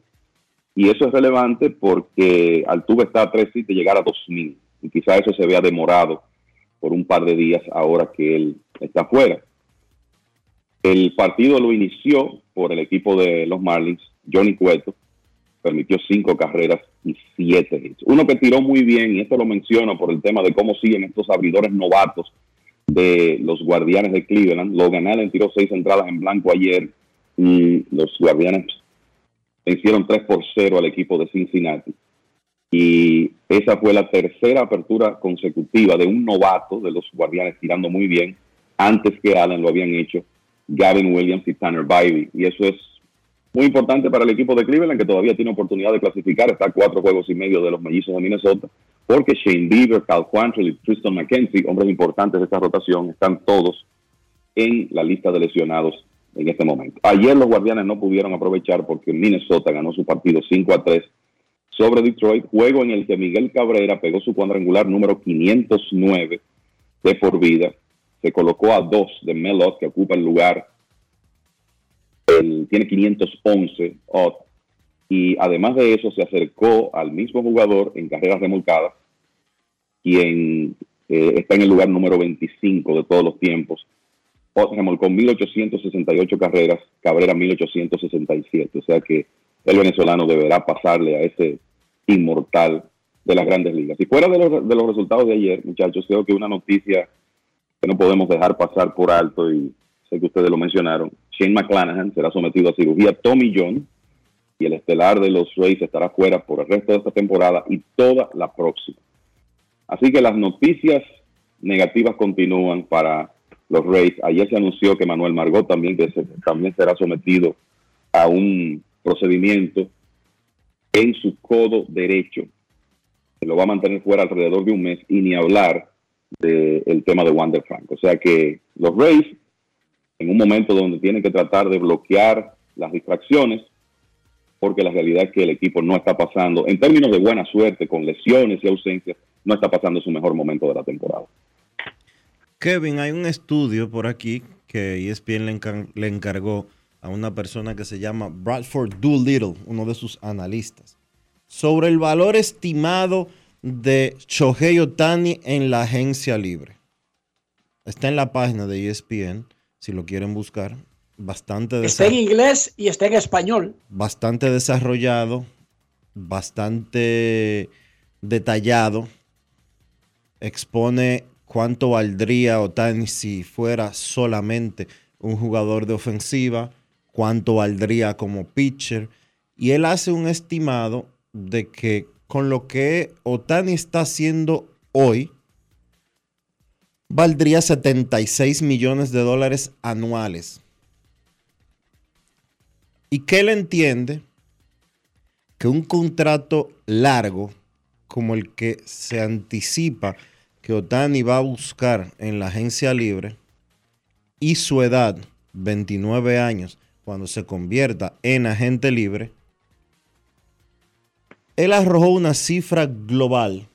[0.79, 4.57] y eso es relevante porque Altuve está a tres de llegar a 2000.
[4.81, 6.23] Y quizá eso se vea demorado
[6.79, 9.41] por un par de días ahora que él está fuera.
[10.81, 14.01] El partido lo inició por el equipo de los Marlins,
[14.31, 14.95] Johnny Cueto,
[15.61, 18.03] permitió cinco carreras y siete hits.
[18.05, 21.03] Uno que tiró muy bien, y esto lo menciono por el tema de cómo siguen
[21.03, 22.31] estos abridores novatos
[22.87, 24.73] de los Guardianes de Cleveland.
[24.73, 26.89] Logan Allen tiró seis entradas en blanco ayer
[27.35, 28.79] y los Guardianes
[29.69, 31.93] vencieron 3 por 0 al equipo de Cincinnati.
[32.71, 38.07] Y esa fue la tercera apertura consecutiva de un novato de los Guardianes tirando muy
[38.07, 38.35] bien.
[38.77, 40.23] Antes que Allen lo habían hecho
[40.67, 42.29] Gavin Williams y Tanner Bybee.
[42.33, 42.75] Y eso es
[43.53, 46.49] muy importante para el equipo de Cleveland, que todavía tiene oportunidad de clasificar.
[46.51, 48.67] Está a cuatro juegos y medio de los mellizos de Minnesota.
[49.05, 53.85] Porque Shane Bieber, Cal Quantrill y Tristan McKenzie, hombres importantes de esta rotación, están todos
[54.55, 56.99] en la lista de lesionados en este momento.
[57.03, 61.03] Ayer los Guardianes no pudieron aprovechar porque Minnesota ganó su partido 5 a 3
[61.69, 66.41] sobre Detroit, juego en el que Miguel Cabrera pegó su cuadrangular número 509
[67.03, 67.73] de por vida,
[68.21, 70.67] se colocó a dos de Melot, que ocupa el lugar,
[72.69, 73.95] tiene 511
[75.09, 78.93] y además de eso se acercó al mismo jugador en carreras remolcadas,
[80.03, 80.75] quien
[81.07, 83.85] eh, está en el lugar número 25 de todos los tiempos.
[84.55, 89.25] Remolcó 1868 carreras, Cabrera 1867, o sea que
[89.65, 91.59] el venezolano deberá pasarle a ese
[92.07, 92.83] inmortal
[93.23, 93.99] de las grandes ligas.
[93.99, 97.07] Y fuera de los, de los resultados de ayer, muchachos, creo que una noticia
[97.81, 99.71] que no podemos dejar pasar por alto, y
[100.09, 103.87] sé que ustedes lo mencionaron, Shane McClanahan será sometido a cirugía Tommy John
[104.57, 107.81] y el estelar de los Rays estará fuera por el resto de esta temporada y
[107.95, 108.97] toda la próxima.
[109.87, 111.01] Así que las noticias
[111.61, 113.31] negativas continúan para
[113.69, 114.13] los Rays.
[114.23, 115.97] Ayer se anunció que Manuel Margot también,
[116.43, 117.55] también será sometido
[118.11, 119.87] a un procedimiento
[120.91, 122.43] en su codo derecho.
[123.39, 125.89] Se lo va a mantener fuera alrededor de un mes y ni hablar
[126.39, 127.91] del tema de Wander Frank.
[127.91, 129.25] O sea que los Rays,
[130.19, 133.61] en un momento donde tienen que tratar de bloquear las distracciones,
[134.59, 137.87] porque la realidad es que el equipo no está pasando, en términos de buena suerte,
[137.87, 139.15] con lesiones y ausencias,
[139.45, 141.25] no está pasando su mejor momento de la temporada.
[142.59, 146.67] Kevin, hay un estudio por aquí que ESPN le, le encargó
[147.01, 150.97] a una persona que se llama Bradford Doolittle, uno de sus analistas,
[151.47, 153.29] sobre el valor estimado
[153.61, 156.77] de Shohei Otani en la agencia libre.
[157.85, 159.47] Está en la página de ESPN,
[159.79, 160.75] si lo quieren buscar.
[161.15, 163.75] Bastante está en inglés y está en español.
[163.89, 165.45] Bastante desarrollado,
[166.13, 167.69] bastante
[168.21, 169.07] detallado.
[170.39, 176.69] Expone cuánto valdría Otani si fuera solamente un jugador de ofensiva,
[177.11, 179.09] cuánto valdría como pitcher.
[179.57, 185.31] Y él hace un estimado de que con lo que Otani está haciendo hoy,
[187.09, 190.61] valdría 76 millones de dólares anuales.
[193.09, 194.21] Y que él entiende
[195.57, 197.49] que un contrato largo
[198.07, 200.15] como el que se anticipa
[200.69, 203.35] que Otani va a buscar en la agencia libre
[204.39, 205.17] y su edad,
[205.53, 209.31] 29 años, cuando se convierta en agente libre,
[211.55, 213.67] él arrojó una cifra global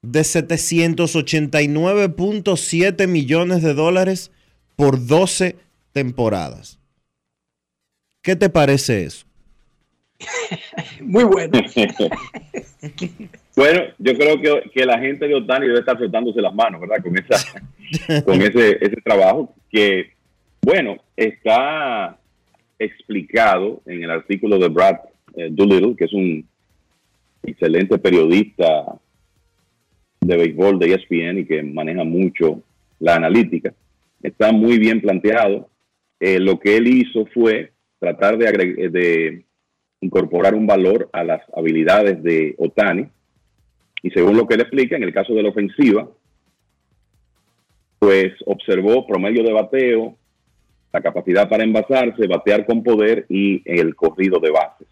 [0.00, 4.30] de 789.7 millones de dólares
[4.74, 5.54] por 12
[5.92, 6.78] temporadas.
[8.22, 9.26] ¿Qué te parece eso?
[11.02, 11.60] Muy bueno.
[13.58, 17.02] bueno, yo creo que, que, la gente de Otani debe estar frotándose las manos, ¿verdad?
[17.02, 20.12] Con, esa, con ese, ese trabajo que
[20.62, 22.18] bueno, está
[22.78, 24.96] explicado en el artículo de Brad
[25.34, 26.46] eh, Doolittle, que es un
[27.42, 29.00] excelente periodista
[30.20, 32.62] de béisbol de ESPN y que maneja mucho
[32.98, 33.72] la analítica.
[34.22, 35.70] Está muy bien planteado.
[36.20, 39.44] Eh, lo que él hizo fue tratar de, de
[40.00, 43.06] incorporar un valor a las habilidades de Otani.
[44.02, 46.08] Y según lo que él explica, en el caso de la ofensiva,
[47.98, 50.16] pues observó promedio de bateo,
[50.92, 54.88] la capacidad para envasarse, batear con poder y el corrido de bases.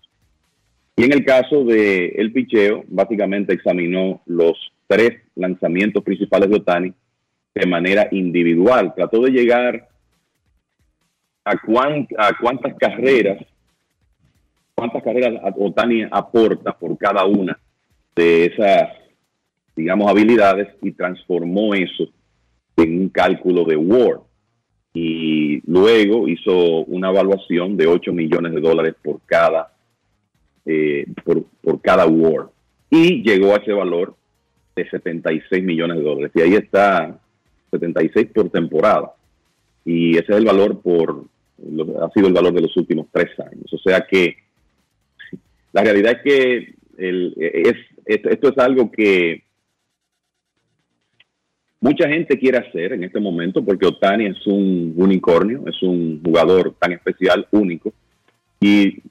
[0.96, 6.92] Y en el caso de el picheo, básicamente examinó los tres lanzamientos principales de Otani
[7.54, 8.92] de manera individual.
[8.94, 9.88] Trató de llegar
[11.44, 13.44] a, a cuántas carreras,
[14.74, 17.58] cuántas carreras Otani aporta por cada una
[18.16, 18.88] de esas,
[19.76, 22.08] digamos, habilidades y transformó eso
[22.76, 24.20] en un cálculo de Ward
[24.94, 29.70] y luego hizo una evaluación de 8 millones de dólares por cada,
[30.64, 32.48] eh, por, cada award
[32.88, 34.16] y llegó a ese valor
[34.74, 36.32] de 76 millones de dólares.
[36.34, 37.18] Y ahí está
[37.70, 39.12] 76 por temporada.
[39.84, 41.24] Y ese es el valor por,
[42.02, 43.70] ha sido el valor de los últimos tres años.
[43.72, 44.36] O sea que
[45.72, 47.76] la realidad es que el, es,
[48.06, 49.42] esto es algo que
[51.80, 56.74] mucha gente quiere hacer en este momento porque Otani es un unicornio, es un jugador
[56.78, 57.92] tan especial, único.
[58.60, 59.02] Y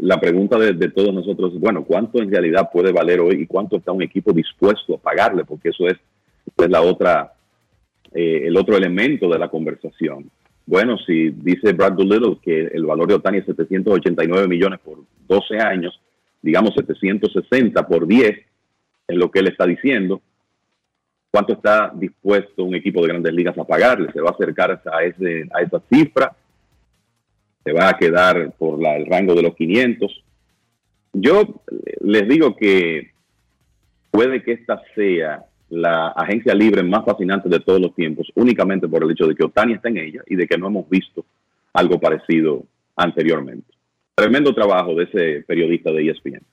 [0.00, 3.46] la pregunta de, de todos nosotros es, bueno, ¿cuánto en realidad puede valer hoy y
[3.46, 5.44] cuánto está un equipo dispuesto a pagarle?
[5.44, 5.96] Porque eso es,
[6.56, 7.32] es la otra,
[8.12, 10.30] eh, el otro elemento de la conversación.
[10.66, 14.98] Bueno, si dice Brad Doolittle que el valor de Otani es 789 millones por
[15.28, 16.00] 12 años,
[16.44, 18.30] digamos 760 por 10,
[19.08, 20.20] es lo que él está diciendo.
[21.30, 24.12] ¿Cuánto está dispuesto un equipo de grandes ligas a pagarle?
[24.12, 26.36] ¿Se va a acercar a, ese, a esa cifra?
[27.64, 30.22] ¿Se va a quedar por el rango de los 500?
[31.14, 31.62] Yo
[32.02, 33.10] les digo que
[34.10, 39.02] puede que esta sea la agencia libre más fascinante de todos los tiempos, únicamente por
[39.02, 41.24] el hecho de que Otani está en ella y de que no hemos visto
[41.72, 42.64] algo parecido
[42.96, 43.73] anteriormente.
[44.14, 46.46] Tremendo trabajo de ese periodista de ESPN.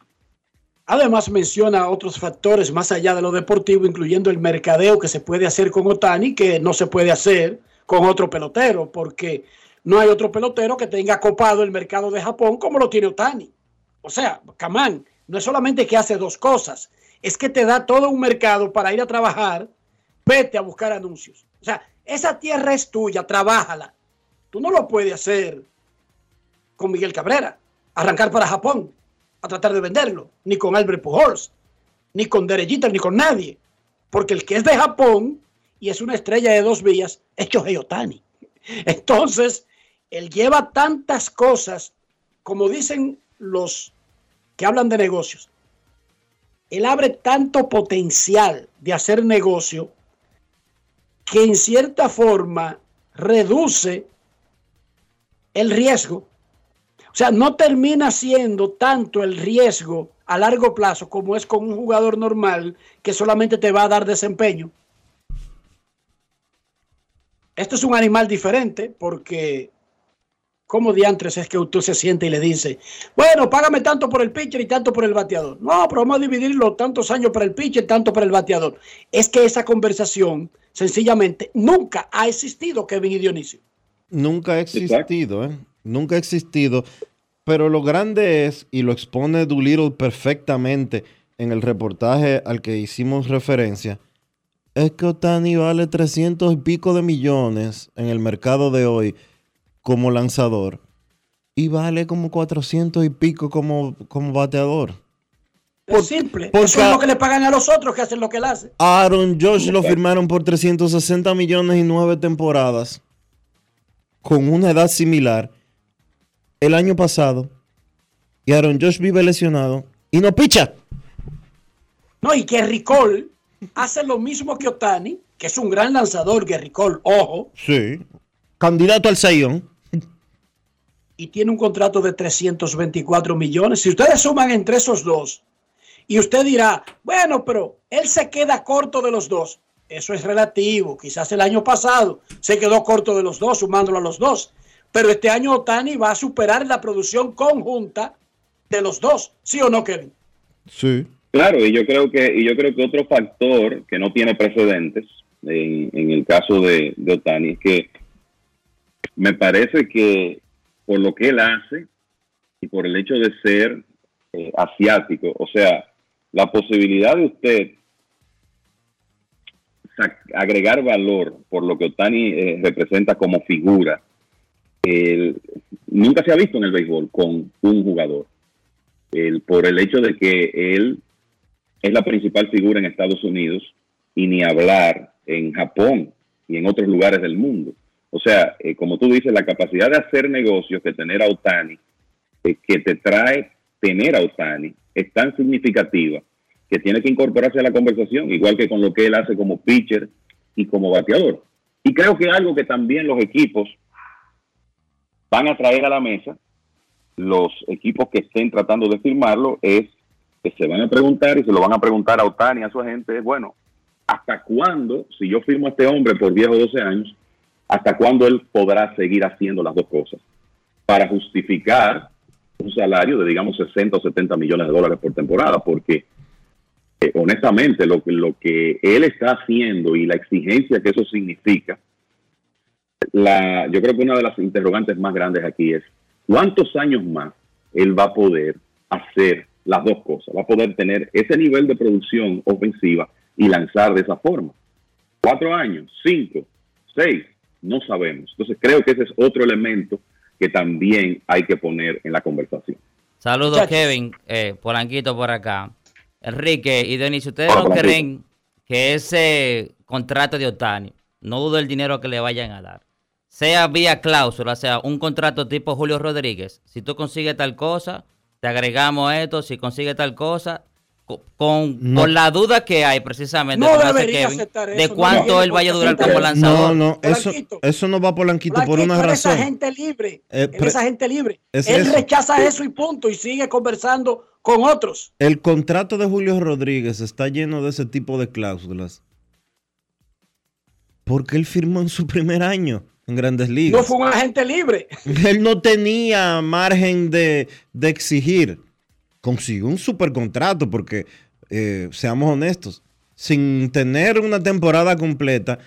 [0.88, 5.46] Además menciona otros factores más allá de lo deportivo, incluyendo el mercadeo que se puede
[5.46, 9.46] hacer con Otani, que no se puede hacer con otro pelotero, porque
[9.84, 13.54] no hay otro pelotero que tenga copado el mercado de Japón como lo tiene Otani.
[14.02, 16.90] O sea, Camán, no es solamente que hace dos cosas,
[17.22, 19.70] es que te da todo un mercado para ir a trabajar,
[20.26, 21.46] vete a buscar anuncios.
[21.62, 23.94] O sea, esa tierra es tuya, trabájala.
[24.50, 25.64] Tú no lo puedes hacer
[26.82, 27.58] con Miguel Cabrera,
[27.96, 28.92] arrancar para Japón
[29.42, 31.52] a tratar de venderlo, ni con Albert Pujols,
[32.14, 33.58] ni con Derechita, ni con nadie.
[34.10, 35.40] Porque el que es de Japón
[35.80, 38.22] y es una estrella de dos vías es Shohei Otani.
[38.86, 39.66] Entonces,
[40.10, 41.94] él lleva tantas cosas,
[42.44, 43.94] como dicen los
[44.58, 45.50] que hablan de negocios,
[46.70, 49.92] él abre tanto potencial de hacer negocio
[51.26, 52.80] que en cierta forma
[53.14, 54.06] reduce
[55.54, 56.28] el riesgo.
[57.12, 61.76] O sea, no termina siendo tanto el riesgo a largo plazo como es con un
[61.76, 64.72] jugador normal que solamente te va a dar desempeño.
[67.56, 69.72] Esto es un animal diferente porque
[70.72, 72.80] ¿Cómo diantres es que usted se siente y le dice,
[73.18, 75.58] bueno, págame tanto por el pitcher y tanto por el bateador?
[75.60, 78.80] No, pero vamos a dividirlo tantos años para el pitcher, tanto para el bateador.
[79.12, 83.60] Es que esa conversación sencillamente nunca ha existido, Kevin y Dionisio.
[84.12, 85.60] Nunca ha existido, ¿eh?
[85.84, 86.84] Nunca ha existido.
[87.44, 91.04] Pero lo grande es, y lo expone Doolittle perfectamente
[91.38, 94.00] en el reportaje al que hicimos referencia,
[94.76, 99.16] es que Otani vale 300 y pico de millones en el mercado de hoy
[99.82, 100.80] como lanzador
[101.56, 104.94] y vale como 400 y pico como, como bateador.
[105.88, 106.52] Es simple.
[106.54, 108.72] Eso es lo que le pagan a los otros que hacen lo que él hace.
[108.78, 113.02] Aaron Josh lo firmaron por 360 millones y nueve temporadas
[114.22, 115.52] con una edad similar
[116.62, 117.50] el año pasado
[118.46, 120.74] y Aaron Josh vive lesionado y no picha.
[122.22, 123.32] No, y que Ricol
[123.74, 127.52] hace lo mismo que Otani, que es un gran lanzador, Gary Cole, ojo.
[127.56, 128.00] Sí.
[128.60, 129.68] Candidato al Sayón.
[131.18, 133.82] Y tiene un contrato de 324 millones.
[133.82, 135.44] Si ustedes suman entre esos dos,
[136.08, 139.60] y usted dirá, bueno, pero él se queda corto de los dos.
[139.90, 140.98] Eso es relativo.
[140.98, 144.54] Quizás el año pasado se quedó corto de los dos, sumándolo a los dos.
[144.92, 148.14] Pero este año Otani va a superar la producción conjunta
[148.70, 149.34] de los dos.
[149.44, 150.12] ¿Sí o no, Kevin?
[150.68, 151.06] Sí.
[151.32, 155.06] Claro, y yo creo que, y yo creo que otro factor que no tiene precedentes
[155.44, 157.90] en, en el caso de, de Otani es que
[159.16, 160.40] me parece que
[160.86, 161.88] por lo que él hace
[162.60, 163.84] y por el hecho de ser
[164.34, 165.86] eh, asiático, o sea,
[166.32, 167.72] la posibilidad de usted
[170.34, 174.02] agregar valor por lo que Otani eh, representa como figura,
[175.88, 178.26] nunca se ha visto en el béisbol con un jugador.
[179.12, 181.00] El, por el hecho de que él
[181.82, 183.64] es la principal figura en Estados Unidos
[184.16, 186.14] y ni hablar en Japón
[186.48, 187.74] y en otros lugares del mundo.
[188.10, 191.78] O sea, eh, como tú dices, la capacidad de hacer negocios que tener a Otani,
[192.44, 196.22] eh, que te trae tener a Otani, es tan significativa
[196.70, 199.62] que tiene que incorporarse a la conversación, igual que con lo que él hace como
[199.62, 200.10] pitcher
[200.56, 201.44] y como bateador.
[201.84, 203.70] Y creo que algo que también los equipos
[205.32, 206.38] van a traer a la mesa,
[207.16, 209.90] los equipos que estén tratando de firmarlo, es
[210.44, 212.82] que se van a preguntar y se lo van a preguntar a Otani, a su
[212.82, 213.56] agente, es bueno,
[214.06, 217.16] ¿hasta cuándo, si yo firmo a este hombre por 10 o 12 años,
[217.68, 220.20] hasta cuándo él podrá seguir haciendo las dos cosas?
[220.86, 222.10] Para justificar
[222.58, 226.06] un salario de, digamos, 60 o 70 millones de dólares por temporada, porque
[227.00, 231.80] eh, honestamente lo, lo que él está haciendo y la exigencia que eso significa,
[233.12, 235.84] la, yo creo que una de las interrogantes más grandes aquí es,
[236.28, 237.34] ¿cuántos años más
[237.74, 238.58] él va a poder
[238.90, 240.36] hacer las dos cosas?
[240.36, 244.54] Va a poder tener ese nivel de producción ofensiva y lanzar de esa forma.
[245.22, 246.46] cuatro años, cinco,
[246.96, 247.26] seis,
[247.62, 248.32] no sabemos.
[248.32, 250.00] Entonces creo que ese es otro elemento
[250.40, 252.78] que también hay que poner en la conversación.
[253.20, 254.12] Saludos, Kevin.
[254.28, 255.72] Eh, Polanquito por acá.
[256.22, 258.24] Enrique y Denis, ¿ustedes no creen
[258.66, 262.82] que ese contrato de Otani, no dudo el dinero que le vayan a dar,
[263.32, 266.62] sea vía cláusula, sea un contrato tipo Julio Rodríguez?
[266.66, 268.04] Si tú consigues tal cosa,
[268.42, 270.66] te agregamos esto, si consigues tal cosa,
[271.38, 271.80] con,
[272.14, 276.76] la duda que hay precisamente de cuánto él vaya a durar como lanzador.
[276.76, 277.32] No, no, eso,
[277.62, 279.34] eso no va por Lanquito por una razón.
[279.34, 281.40] Esa gente libre, eh, esa gente libre.
[281.54, 285.14] él rechaza eso y punto y sigue conversando con otros.
[285.20, 289.04] El contrato de Julio Rodríguez está lleno de ese tipo de cláusulas.
[291.04, 293.82] Porque él firmó en su primer año en grandes ligas.
[293.82, 294.88] No fue un agente libre.
[295.26, 298.60] Él no tenía margen de, de exigir
[299.22, 301.06] consiguió un super contrato porque,
[301.50, 302.84] eh, seamos honestos,
[303.16, 305.60] sin tener una temporada completa,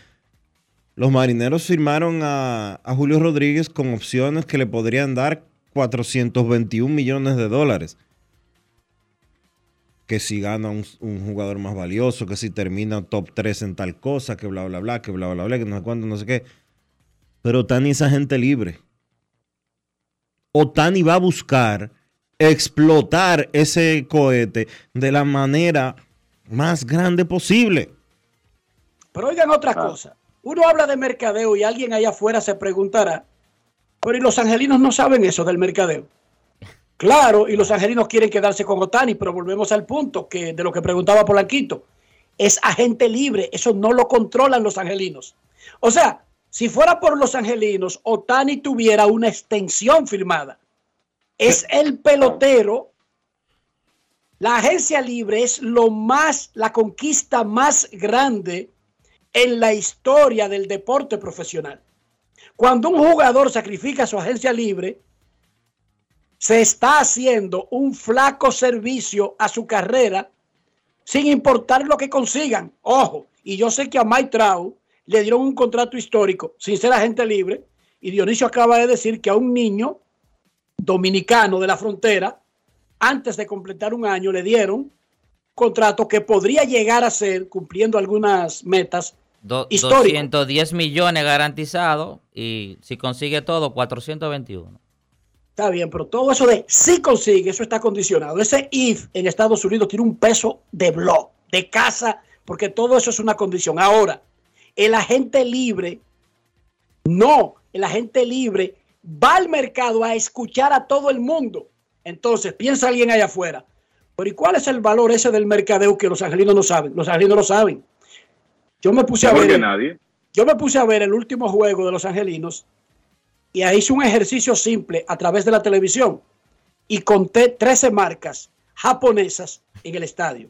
[0.96, 7.48] los marineros firmaron a, Julio Rodríguez con opciones que le podrían dar 421 millones de
[7.48, 7.96] dólares.
[10.06, 13.98] Que si gana un, un, jugador más valioso, que si termina top 3 en tal
[13.98, 16.26] cosa, que bla, bla, bla, que bla, bla, bla, que no sé cuándo, no sé
[16.26, 16.44] qué.
[17.44, 18.80] Pero Tani es agente libre.
[20.52, 21.90] O Tani va a buscar
[22.38, 25.94] explotar ese cohete de la manera
[26.48, 27.90] más grande posible.
[29.12, 29.74] Pero oigan otra ah.
[29.74, 30.16] cosa.
[30.42, 33.26] Uno habla de mercadeo y alguien allá afuera se preguntará,
[34.00, 36.06] pero ¿y los angelinos no saben eso del mercadeo?
[36.96, 40.72] Claro, y los angelinos quieren quedarse con Otani, pero volvemos al punto que de lo
[40.72, 41.84] que preguntaba Polanquito.
[42.38, 45.34] Es agente libre, eso no lo controlan los angelinos.
[45.80, 50.60] O sea, si fuera por los angelinos, Otani tuviera una extensión firmada
[51.38, 52.92] es el pelotero.
[54.38, 58.70] La agencia libre es lo más, la conquista más grande
[59.32, 61.80] en la historia del deporte profesional.
[62.54, 65.00] Cuando un jugador sacrifica su agencia libre,
[66.38, 70.30] se está haciendo un flaco servicio a su carrera
[71.04, 72.72] sin importar lo que consigan.
[72.82, 74.76] Ojo, y yo sé que a Mike Trout
[75.06, 77.64] le dieron un contrato histórico sin ser agente libre,
[78.00, 79.98] y Dionisio acaba de decir que a un niño
[80.76, 82.40] dominicano de la frontera,
[82.98, 84.92] antes de completar un año, le dieron
[85.54, 92.96] contrato que podría llegar a ser, cumpliendo algunas metas, Do, 210 millones garantizados y si
[92.96, 94.80] consigue todo, 421.
[95.50, 98.38] Está bien, pero todo eso de si consigue, eso está condicionado.
[98.38, 103.10] Ese if en Estados Unidos tiene un peso de blog, de casa, porque todo eso
[103.10, 103.78] es una condición.
[103.78, 104.22] Ahora,
[104.76, 106.00] el agente libre,
[107.04, 108.74] no, el agente libre
[109.04, 111.68] va al mercado a escuchar a todo el mundo.
[112.04, 113.64] Entonces, piensa alguien allá afuera.
[114.16, 116.92] Pero ¿y cuál es el valor ese del mercadeo que los angelinos no saben?
[116.94, 117.84] Los angelinos lo saben.
[118.80, 119.58] Yo me puse a ver.
[119.58, 119.98] nadie.
[120.32, 122.66] Yo me puse a ver el último juego de los angelinos
[123.52, 126.20] y ahí hice un ejercicio simple a través de la televisión
[126.88, 130.48] y conté 13 marcas japonesas en el estadio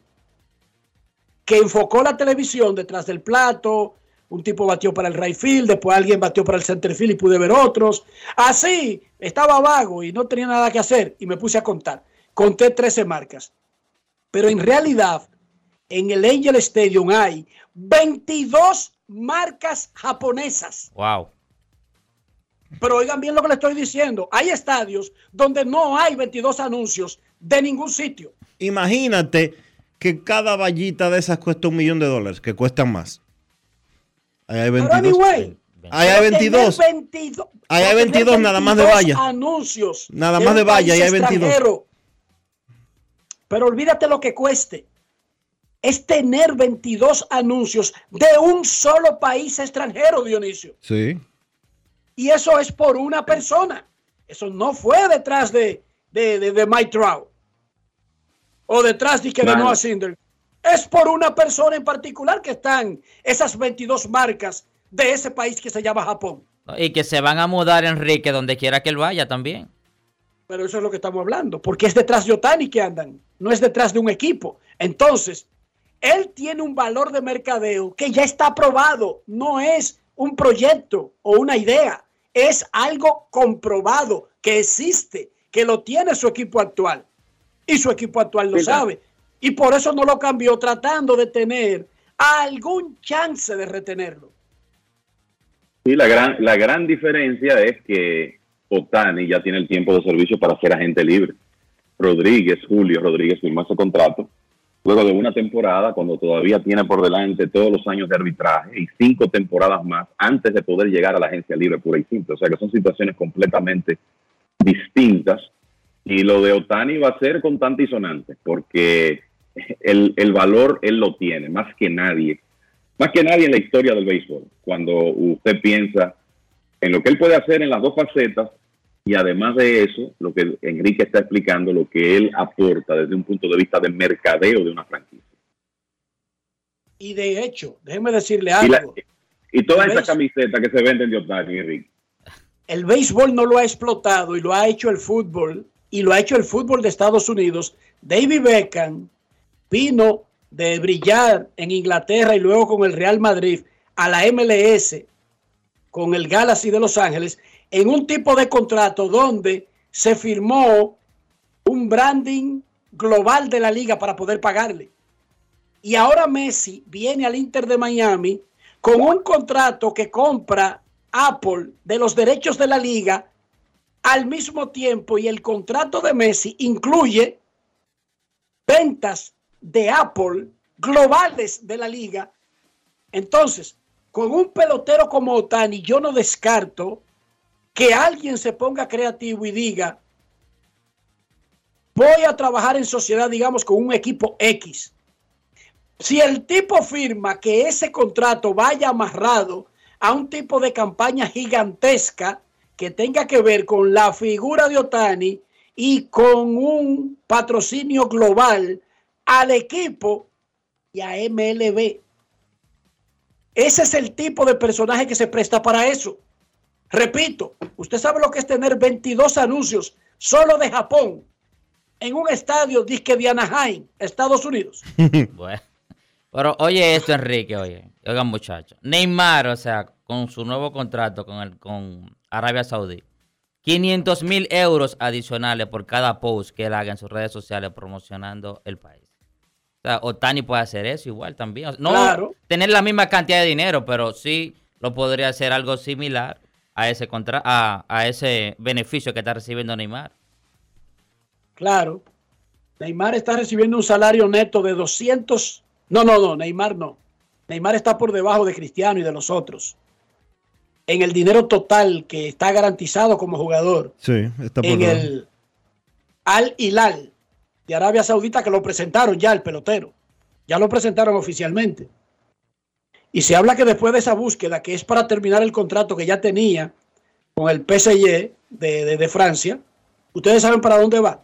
[1.45, 3.95] que enfocó la televisión detrás del plato,
[4.29, 7.17] un tipo batió para el right field, después alguien batió para el center field y
[7.17, 8.05] pude ver otros.
[8.37, 12.03] Así, estaba vago y no tenía nada que hacer y me puse a contar.
[12.33, 13.53] Conté 13 marcas.
[14.31, 15.29] Pero en realidad,
[15.89, 20.91] en el Angel Stadium hay 22 marcas japonesas.
[20.95, 21.29] Wow.
[22.81, 24.29] Pero oigan bien lo que le estoy diciendo.
[24.33, 28.33] Hay estadios donde no hay 22 anuncios de ningún sitio.
[28.59, 29.55] Imagínate
[29.99, 33.23] que cada vallita de esas cuesta un millón de dólares, que cuestan más.
[34.47, 35.19] Ahí hay 22.
[35.91, 36.81] ahí hay 22.
[37.69, 39.17] ahí hay 22 nada más de valla.
[39.27, 40.07] Anuncios.
[40.11, 41.81] Nada más de valla, ahí hay 22.
[43.49, 44.87] Pero olvídate lo que cueste.
[45.81, 50.75] Es tener 22 anuncios de un solo país extranjero, Dionisio.
[50.81, 51.19] Sí.
[52.17, 53.87] Y eso es por una persona.
[54.27, 57.29] Eso no fue detrás de, de, de, Mike Trout.
[58.67, 60.17] O detrás de que de Noah Cinder
[60.65, 65.71] es por una persona en particular que están esas 22 marcas de ese país que
[65.71, 66.43] se llama Japón.
[66.79, 69.69] Y que se van a mudar, Enrique, donde quiera que él vaya también.
[70.47, 73.51] Pero eso es lo que estamos hablando, porque es detrás de Otani que andan, no
[73.51, 74.59] es detrás de un equipo.
[74.79, 75.47] Entonces,
[76.01, 81.39] él tiene un valor de mercadeo que ya está aprobado, no es un proyecto o
[81.39, 87.05] una idea, es algo comprobado que existe, que lo tiene su equipo actual.
[87.67, 89.01] Y su equipo actual lo sabe
[89.45, 94.33] y por eso no lo cambió, tratando de tener algún chance de retenerlo.
[95.85, 98.39] Sí, la gran, la gran diferencia es que
[98.71, 101.35] Otani ya tiene el tiempo de servicio para ser agente libre.
[101.99, 104.31] Rodríguez, Julio Rodríguez firmó ese contrato
[104.83, 108.87] luego de una temporada, cuando todavía tiene por delante todos los años de arbitraje y
[108.99, 112.35] cinco temporadas más antes de poder llegar a la agencia libre pura y simple.
[112.35, 113.99] O sea que son situaciones completamente
[114.59, 115.43] distintas.
[116.03, 119.21] Y lo de Otani va a ser constante y sonante, porque
[119.81, 122.41] el, el valor él lo tiene, más que nadie,
[122.99, 124.45] más que nadie en la historia del béisbol.
[124.63, 126.15] Cuando usted piensa
[126.81, 128.51] en lo que él puede hacer en las dos facetas
[129.05, 133.23] y además de eso, lo que Enrique está explicando, lo que él aporta desde un
[133.25, 135.25] punto de vista de mercadeo de una franquicia.
[136.99, 138.95] Y de hecho, déjeme decirle Y, la- algo.
[139.53, 141.91] y todas El esas camisetas que se venden de Otani, Enrique.
[142.67, 146.21] El béisbol no lo ha explotado y lo ha hecho el fútbol y lo ha
[146.21, 147.77] hecho el fútbol de Estados Unidos.
[148.01, 149.09] David Beckham
[149.71, 153.65] vino de brillar en Inglaterra y luego con el Real Madrid
[153.97, 155.05] a la MLS
[155.91, 157.39] con el Galaxy de Los Ángeles
[157.71, 160.99] en un tipo de contrato donde se firmó
[161.65, 162.63] un branding
[162.93, 164.91] global de la liga para poder pagarle.
[165.83, 168.41] Y ahora Messi viene al Inter de Miami
[168.81, 170.83] con un contrato que compra
[171.13, 173.31] Apple de los derechos de la liga
[174.03, 177.39] al mismo tiempo y el contrato de Messi incluye
[178.67, 179.34] ventas
[179.65, 182.31] de Apple globales de la liga.
[183.13, 183.79] Entonces,
[184.13, 187.03] con un pelotero como Otani, yo no descarto
[187.73, 189.99] que alguien se ponga creativo y diga,
[191.95, 194.93] voy a trabajar en sociedad, digamos, con un equipo X.
[195.99, 199.67] Si el tipo firma que ese contrato vaya amarrado
[199.99, 202.43] a un tipo de campaña gigantesca
[202.77, 205.41] que tenga que ver con la figura de Otani
[205.75, 208.83] y con un patrocinio global
[209.27, 210.31] al equipo
[210.93, 212.01] y a MLB.
[213.55, 216.19] Ese es el tipo de personaje que se presta para eso.
[216.91, 221.25] Repito, usted sabe lo que es tener 22 anuncios solo de Japón
[222.01, 224.83] en un estadio disque de Anaheim, Estados Unidos.
[225.33, 225.61] Bueno.
[226.31, 227.93] Pero oye esto, Enrique, oye.
[228.05, 228.77] Oigan, muchachos.
[228.83, 233.05] Neymar, o sea, con su nuevo contrato con, el, con Arabia Saudí.
[233.63, 238.63] 500 mil euros adicionales por cada post que él haga en sus redes sociales promocionando
[238.65, 239.04] el país.
[239.85, 241.69] O sea, Otani puede hacer eso igual también.
[241.69, 242.35] O sea, no Claro.
[242.49, 246.39] tener la misma cantidad de dinero, pero sí lo podría hacer algo similar
[246.75, 250.11] a ese contra a, a ese beneficio que está recibiendo Neymar.
[251.55, 252.03] Claro.
[252.81, 255.63] Neymar está recibiendo un salario neto de 200.
[255.91, 256.97] No, no, no, Neymar no.
[257.49, 259.77] Neymar está por debajo de Cristiano y de los otros.
[260.87, 263.95] En el dinero total que está garantizado como jugador.
[263.99, 264.99] Sí, está por en debajo.
[265.01, 265.29] el
[266.25, 267.13] Al Hilal
[267.67, 269.93] de Arabia Saudita que lo presentaron ya el pelotero.
[270.47, 271.89] Ya lo presentaron oficialmente.
[273.13, 276.05] Y se habla que después de esa búsqueda, que es para terminar el contrato que
[276.07, 276.73] ya tenía
[277.35, 279.61] con el PSG de, de- de Francia,
[280.13, 281.23] ustedes saben para dónde va.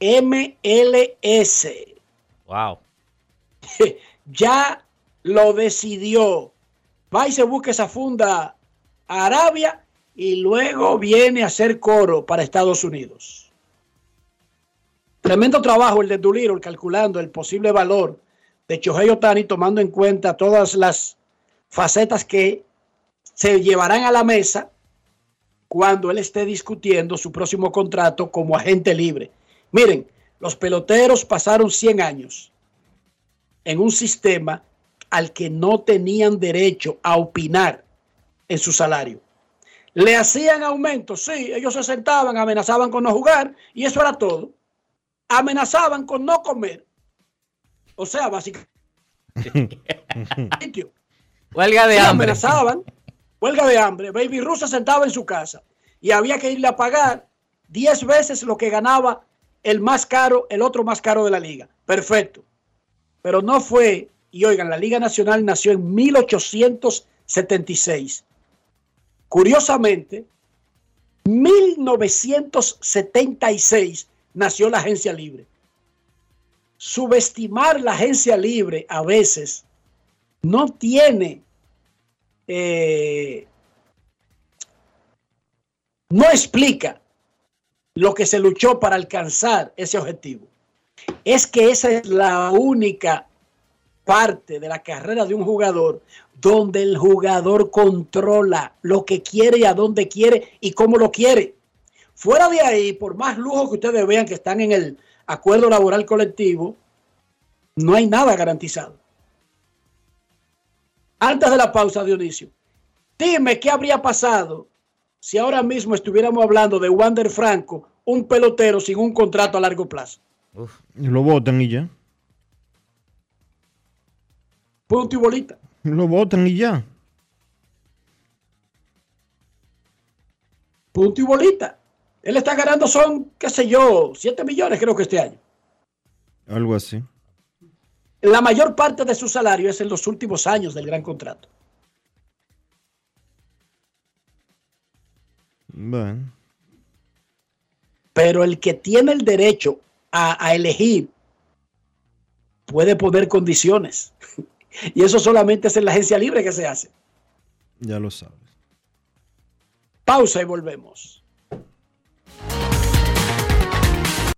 [0.00, 1.66] MLS
[2.46, 2.78] Wow.
[4.26, 4.84] ya
[5.22, 6.52] lo decidió.
[7.14, 8.56] Va y se busca esa funda
[9.08, 9.82] a Arabia
[10.14, 13.43] y luego viene a hacer coro para Estados Unidos.
[15.24, 18.20] Tremendo trabajo el de Doolittle calculando el posible valor
[18.68, 21.16] de Shohei Otani tomando en cuenta todas las
[21.70, 22.62] facetas que
[23.22, 24.70] se llevarán a la mesa
[25.66, 29.30] cuando él esté discutiendo su próximo contrato como agente libre.
[29.72, 30.06] Miren,
[30.40, 32.52] los peloteros pasaron 100 años
[33.64, 34.62] en un sistema
[35.08, 37.82] al que no tenían derecho a opinar
[38.46, 39.22] en su salario.
[39.94, 44.50] Le hacían aumentos, sí, ellos se sentaban, amenazaban con no jugar y eso era todo.
[45.28, 46.86] Amenazaban con no comer.
[47.96, 48.70] O sea, básicamente.
[51.54, 52.24] Huelga de hambre.
[52.24, 52.82] amenazaban,
[53.40, 54.10] huelga de hambre.
[54.10, 55.62] Baby Ruth se sentaba en su casa
[56.00, 57.28] y había que irle a pagar
[57.68, 59.24] 10 veces lo que ganaba
[59.62, 61.68] el más caro, el otro más caro de la liga.
[61.86, 62.44] Perfecto.
[63.22, 68.24] Pero no fue, y oigan, la Liga Nacional nació en 1876.
[69.28, 70.26] Curiosamente,
[71.24, 75.46] 1976 nació la agencia libre.
[76.76, 79.64] Subestimar la agencia libre a veces
[80.42, 81.40] no tiene,
[82.46, 83.46] eh,
[86.10, 87.00] no explica
[87.94, 90.46] lo que se luchó para alcanzar ese objetivo.
[91.24, 93.26] Es que esa es la única
[94.04, 96.02] parte de la carrera de un jugador
[96.40, 101.54] donde el jugador controla lo que quiere y a dónde quiere y cómo lo quiere.
[102.14, 106.06] Fuera de ahí, por más lujo que ustedes vean que están en el acuerdo laboral
[106.06, 106.76] colectivo,
[107.76, 108.96] no hay nada garantizado.
[111.18, 112.50] Antes de la pausa, Dionisio,
[113.18, 114.68] dime qué habría pasado
[115.18, 119.88] si ahora mismo estuviéramos hablando de Wander Franco, un pelotero sin un contrato a largo
[119.88, 120.20] plazo.
[120.94, 121.88] Lo votan y ya.
[124.86, 125.58] Punto y bolita.
[125.82, 126.84] Lo votan y ya.
[130.92, 131.78] Punto y bolita.
[132.24, 135.38] Él está ganando son, qué sé yo, 7 millones creo que este año.
[136.46, 137.02] Algo así.
[138.22, 141.50] La mayor parte de su salario es en los últimos años del gran contrato.
[145.68, 146.32] Bueno.
[148.14, 149.80] Pero el que tiene el derecho
[150.10, 151.10] a, a elegir
[152.64, 154.14] puede poner condiciones.
[154.94, 156.90] y eso solamente es en la agencia libre que se hace.
[157.80, 158.38] Ya lo sabes.
[160.06, 161.23] Pausa y volvemos.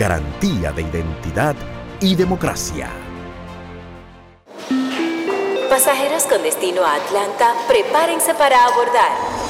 [0.00, 1.54] Garantía de identidad
[2.00, 2.88] y democracia.
[5.68, 9.49] Pasajeros con destino a Atlanta, prepárense para abordar.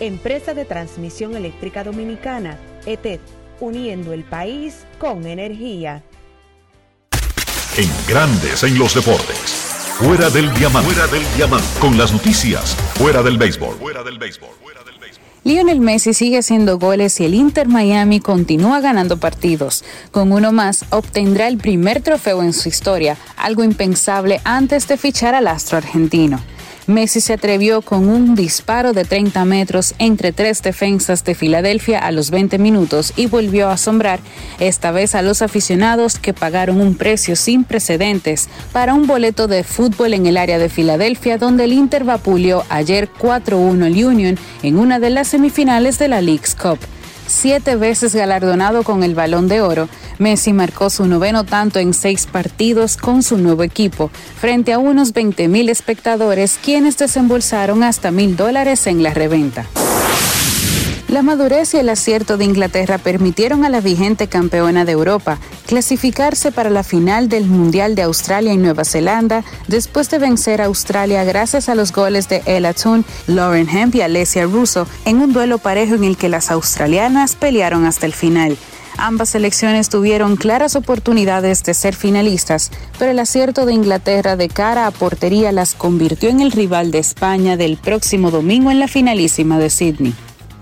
[0.00, 3.20] Empresa de Transmisión Eléctrica Dominicana, ETED,
[3.60, 6.02] uniendo el país con energía.
[7.76, 9.36] En Grandes en los deportes.
[9.98, 10.90] Fuera del diamante.
[10.90, 11.66] Fuera del diamante.
[11.78, 12.74] Con las noticias.
[12.94, 13.76] Fuera del béisbol.
[13.76, 14.48] Fuera del béisbol.
[15.44, 19.84] Lionel Messi sigue haciendo goles y el Inter Miami continúa ganando partidos.
[20.10, 25.34] Con uno más, obtendrá el primer trofeo en su historia, algo impensable antes de fichar
[25.34, 26.40] al astro argentino.
[26.86, 32.10] Messi se atrevió con un disparo de 30 metros entre tres defensas de Filadelfia a
[32.10, 34.20] los 20 minutos y volvió a asombrar,
[34.58, 39.64] esta vez a los aficionados que pagaron un precio sin precedentes para un boleto de
[39.64, 44.78] fútbol en el área de Filadelfia donde el Inter vapuleó ayer 4-1 al Union en
[44.78, 46.78] una de las semifinales de la League's Cup
[47.30, 49.88] siete veces galardonado con el balón de oro,
[50.18, 55.12] Messi marcó su noveno tanto en seis partidos con su nuevo equipo, frente a unos
[55.12, 59.66] 20 mil espectadores quienes desembolsaron hasta mil dólares en la reventa.
[61.08, 66.52] La madurez y el acierto de Inglaterra permitieron a la vigente campeona de Europa clasificarse
[66.52, 71.24] para la final del Mundial de Australia y Nueva Zelanda después de vencer a Australia
[71.24, 75.58] gracias a los goles de Ella Toon, Lauren Hemp y Alessia Russo en un duelo
[75.58, 78.56] parejo en el que las australianas pelearon hasta el final.
[78.96, 84.86] Ambas selecciones tuvieron claras oportunidades de ser finalistas, pero el acierto de Inglaterra de cara
[84.86, 89.58] a portería las convirtió en el rival de España del próximo domingo en la finalísima
[89.58, 90.14] de Sydney.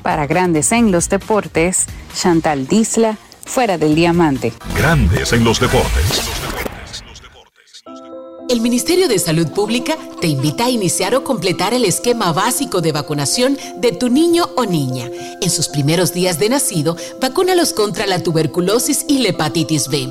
[0.08, 1.84] Para Grandes en los Deportes,
[2.18, 4.54] Chantal Disla, fuera del diamante.
[4.74, 6.22] Grandes en los deportes.
[8.48, 12.92] El Ministerio de Salud Pública te invita a iniciar o completar el esquema básico de
[12.92, 15.10] vacunación de tu niño o niña.
[15.42, 20.10] En sus primeros días de nacido, vacúnalos contra la tuberculosis y la hepatitis B.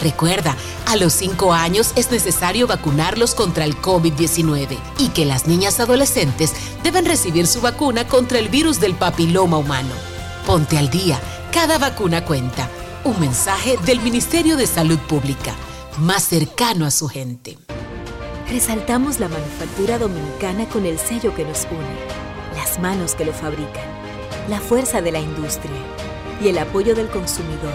[0.00, 0.56] Recuerda,
[0.86, 6.52] a los 5 años es necesario vacunarlos contra el COVID-19 y que las niñas adolescentes
[6.82, 9.90] deben recibir su vacuna contra el virus del papiloma humano.
[10.46, 11.20] Ponte al día,
[11.52, 12.68] cada vacuna cuenta.
[13.04, 15.54] Un mensaje del Ministerio de Salud Pública,
[15.98, 17.56] más cercano a su gente.
[18.50, 23.96] Resaltamos la manufactura dominicana con el sello que nos une, las manos que lo fabrican
[24.48, 25.74] la fuerza de la industria
[26.40, 27.74] y el apoyo del consumidor,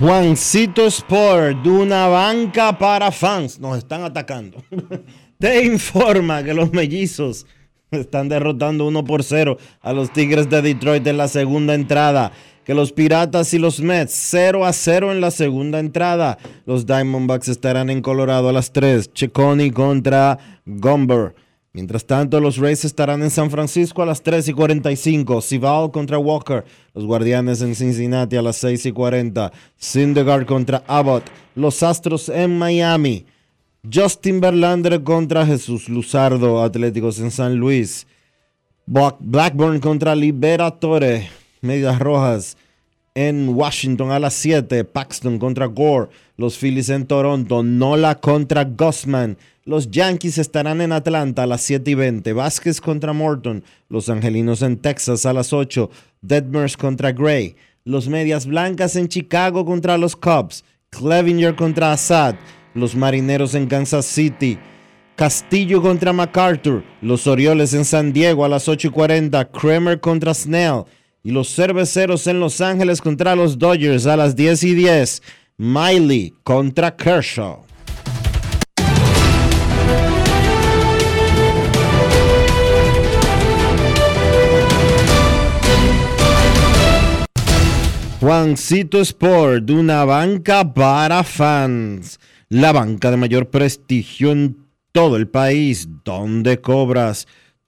[0.00, 4.64] Juancito Sport, de una banca para fans, nos están atacando.
[5.38, 7.46] Te informa que los mellizos
[7.90, 12.32] están derrotando 1 por 0 a los Tigres de Detroit en la segunda entrada.
[12.64, 16.38] Que los Piratas y los Mets 0 a 0 en la segunda entrada.
[16.66, 19.12] Los Diamondbacks estarán en Colorado a las 3.
[19.12, 21.34] Checoni contra Gomber.
[21.72, 25.40] Mientras tanto, los Rays estarán en San Francisco a las 3 y 45.
[25.40, 26.64] Sival contra Walker.
[26.94, 29.52] Los Guardianes en Cincinnati a las 6 y 40.
[29.76, 31.24] Syndergaard contra Abbott.
[31.54, 33.24] Los Astros en Miami.
[33.92, 36.60] Justin Verlander contra Jesús Luzardo.
[36.60, 38.06] Atléticos en San Luis.
[38.86, 41.39] Blackburn contra Liberatore.
[41.60, 42.56] Medias Rojas
[43.14, 44.84] en Washington a las 7.
[44.84, 46.08] Paxton contra Gore.
[46.36, 47.62] Los Phillies en Toronto.
[47.62, 49.36] Nola contra Gossman.
[49.64, 52.32] Los Yankees estarán en Atlanta a las 7 y 20.
[52.32, 53.62] Vázquez contra Morton.
[53.88, 55.90] Los Angelinos en Texas a las 8.
[56.22, 57.56] Detmers contra Gray.
[57.84, 60.64] Los Medias Blancas en Chicago contra los Cubs.
[60.90, 62.36] Clevinger contra Assad.
[62.74, 64.58] Los Marineros en Kansas City.
[65.16, 66.82] Castillo contra MacArthur.
[67.02, 69.50] Los Orioles en San Diego a las 8 y 40.
[69.50, 70.84] Kramer contra Snell.
[71.22, 75.22] Y los Cerveceros en Los Ángeles contra los Dodgers a las 10 y 10.
[75.58, 77.64] Miley contra Kershaw.
[88.20, 92.18] Juancito Sport, una banca para fans.
[92.48, 94.56] La banca de mayor prestigio en
[94.92, 97.26] todo el país, donde cobras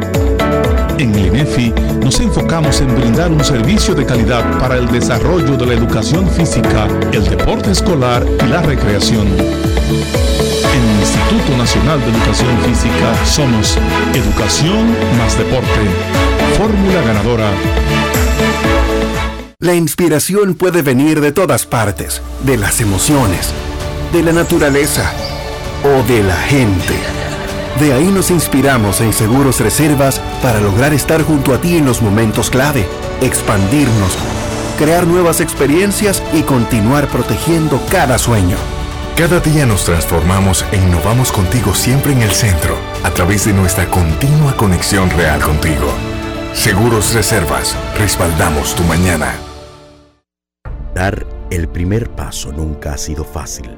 [1.01, 1.73] En el INEFI
[2.03, 6.87] nos enfocamos en brindar un servicio de calidad para el desarrollo de la educación física,
[7.11, 9.25] el deporte escolar y la recreación.
[9.25, 13.79] En el Instituto Nacional de Educación Física somos
[14.13, 15.81] Educación más Deporte.
[16.55, 17.49] Fórmula ganadora.
[19.57, 23.49] La inspiración puede venir de todas partes, de las emociones,
[24.13, 25.11] de la naturaleza
[25.83, 26.93] o de la gente.
[27.79, 32.01] De ahí nos inspiramos en Seguros Reservas para lograr estar junto a ti en los
[32.01, 32.85] momentos clave,
[33.21, 34.17] expandirnos,
[34.77, 38.57] crear nuevas experiencias y continuar protegiendo cada sueño.
[39.15, 43.85] Cada día nos transformamos e innovamos contigo siempre en el centro, a través de nuestra
[43.87, 45.87] continua conexión real contigo.
[46.53, 49.33] Seguros Reservas, respaldamos tu mañana.
[50.93, 53.77] Dar el primer paso nunca ha sido fácil,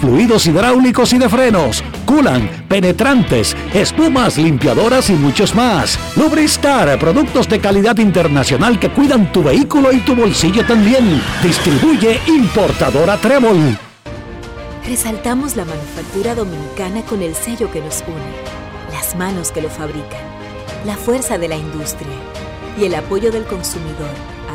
[0.00, 5.98] fluidos hidráulicos y de frenos, culan, penetrantes, espumas, limpiadoras y muchos más.
[6.16, 11.22] Lubristar, productos de calidad internacional que cuidan tu vehículo y tu bolsillo también.
[11.42, 13.78] Distribuye importadora Trébol.
[14.86, 20.20] Resaltamos la manufactura dominicana con el sello que nos une, las manos que lo fabrican,
[20.84, 22.16] la fuerza de la industria
[22.78, 24.41] y el apoyo del consumidor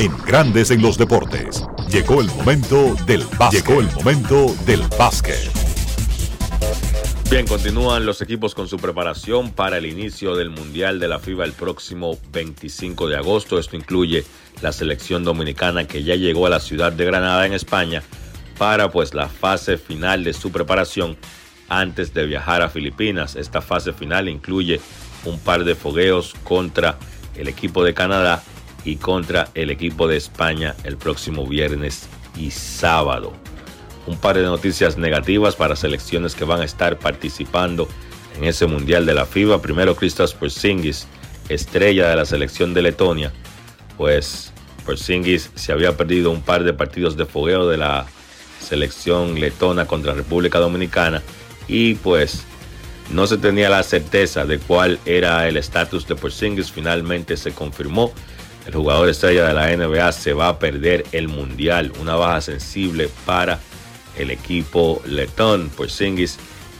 [0.00, 1.62] En Grandes en los Deportes.
[1.90, 3.66] Llegó el momento del básquet.
[3.66, 5.36] Llegó el momento del básquet.
[7.30, 11.44] Bien, continúan los equipos con su preparación para el inicio del Mundial de la FIBA
[11.44, 13.58] el próximo 25 de agosto.
[13.58, 14.24] Esto incluye
[14.62, 18.02] la selección dominicana que ya llegó a la ciudad de Granada en España
[18.56, 21.18] para pues la fase final de su preparación
[21.68, 23.36] antes de viajar a Filipinas.
[23.36, 24.80] Esta fase final incluye
[25.26, 26.98] un par de fogueos contra
[27.36, 28.42] el equipo de Canadá
[28.84, 33.32] y contra el equipo de España el próximo viernes y sábado.
[34.06, 37.88] Un par de noticias negativas para selecciones que van a estar participando
[38.36, 39.60] en ese Mundial de la FIBA.
[39.60, 41.06] Primero, Christos Porzingis,
[41.48, 43.32] estrella de la selección de Letonia.
[43.96, 44.52] Pues
[44.86, 48.06] Porzingis se había perdido un par de partidos de fogueo de la
[48.60, 51.22] selección letona contra República Dominicana
[51.68, 52.44] y pues
[53.10, 56.70] no se tenía la certeza de cuál era el estatus de Porzingis.
[56.70, 58.12] Finalmente se confirmó
[58.70, 63.10] el jugador estrella de la NBA se va a perder el Mundial, una baja sensible
[63.26, 63.58] para
[64.16, 65.70] el equipo letón.
[65.70, 66.38] Porzingis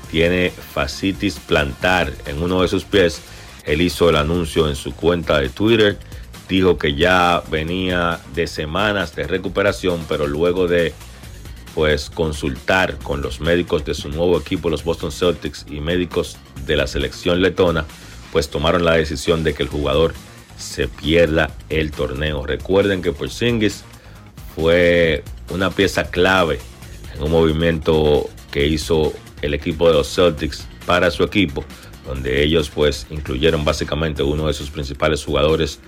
[0.08, 3.22] tiene fascitis plantar en uno de sus pies.
[3.64, 5.98] Él hizo el anuncio en su cuenta de Twitter.
[6.48, 10.94] Dijo que ya venía de semanas de recuperación, pero luego de
[11.74, 16.36] pues consultar con los médicos de su nuevo equipo, los Boston Celtics y médicos
[16.66, 17.84] de la selección letona,
[18.30, 20.14] pues tomaron la decisión de que el jugador
[20.60, 22.46] se pierda el torneo.
[22.46, 23.82] Recuerden que Porzingis
[24.54, 26.58] fue una pieza clave
[27.16, 29.12] en un movimiento que hizo
[29.42, 31.64] el equipo de los Celtics para su equipo,
[32.06, 35.80] donde ellos pues incluyeron básicamente uno de sus principales jugadores,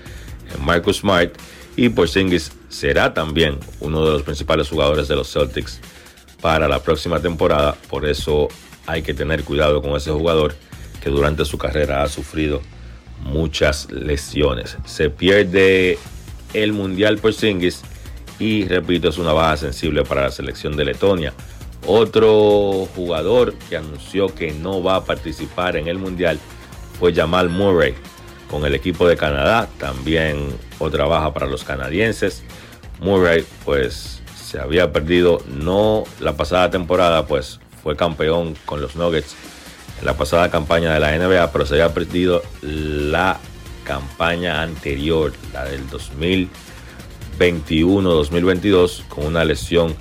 [0.48, 1.34] eh, Marcus Smart,
[1.76, 5.80] y Porzingis será también uno de los principales jugadores de los Celtics
[6.40, 8.48] para la próxima temporada, por eso
[8.86, 10.54] hay que tener cuidado con ese jugador
[11.02, 12.62] que durante su carrera ha sufrido
[13.22, 14.76] muchas lesiones.
[14.84, 15.98] Se pierde
[16.54, 17.82] el Mundial por Singis
[18.38, 21.32] y repito, es una baja sensible para la selección de Letonia.
[21.86, 26.38] Otro jugador que anunció que no va a participar en el Mundial
[26.98, 27.94] fue Jamal Murray
[28.50, 29.68] con el equipo de Canadá.
[29.78, 32.44] También otra baja para los canadienses.
[33.00, 39.34] Murray pues se había perdido no la pasada temporada, pues fue campeón con los Nuggets
[40.02, 43.38] en la pasada campaña de la NBA, pero se había perdido la
[43.84, 45.88] campaña anterior, la del
[47.38, 49.94] 2021-2022, con una lesión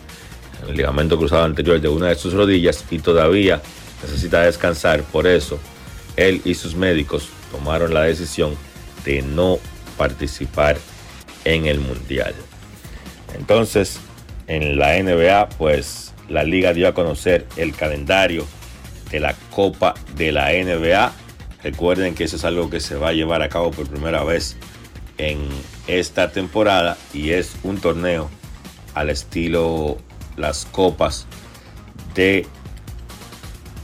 [0.63, 3.61] en el ligamento cruzado anterior de una de sus rodillas y todavía
[4.01, 5.03] necesita descansar.
[5.03, 5.59] Por eso,
[6.17, 8.55] él y sus médicos tomaron la decisión
[9.05, 9.59] de no
[9.97, 10.79] participar
[11.45, 12.33] en el Mundial.
[13.37, 13.99] Entonces,
[14.47, 18.47] en la NBA, pues la liga dio a conocer el calendario
[19.11, 21.11] de la Copa de la NBA.
[21.63, 24.55] Recuerden que eso es algo que se va a llevar a cabo por primera vez
[25.17, 25.47] en
[25.87, 28.29] esta temporada y es un torneo
[28.95, 29.97] al estilo
[30.37, 31.27] las copas
[32.15, 32.47] de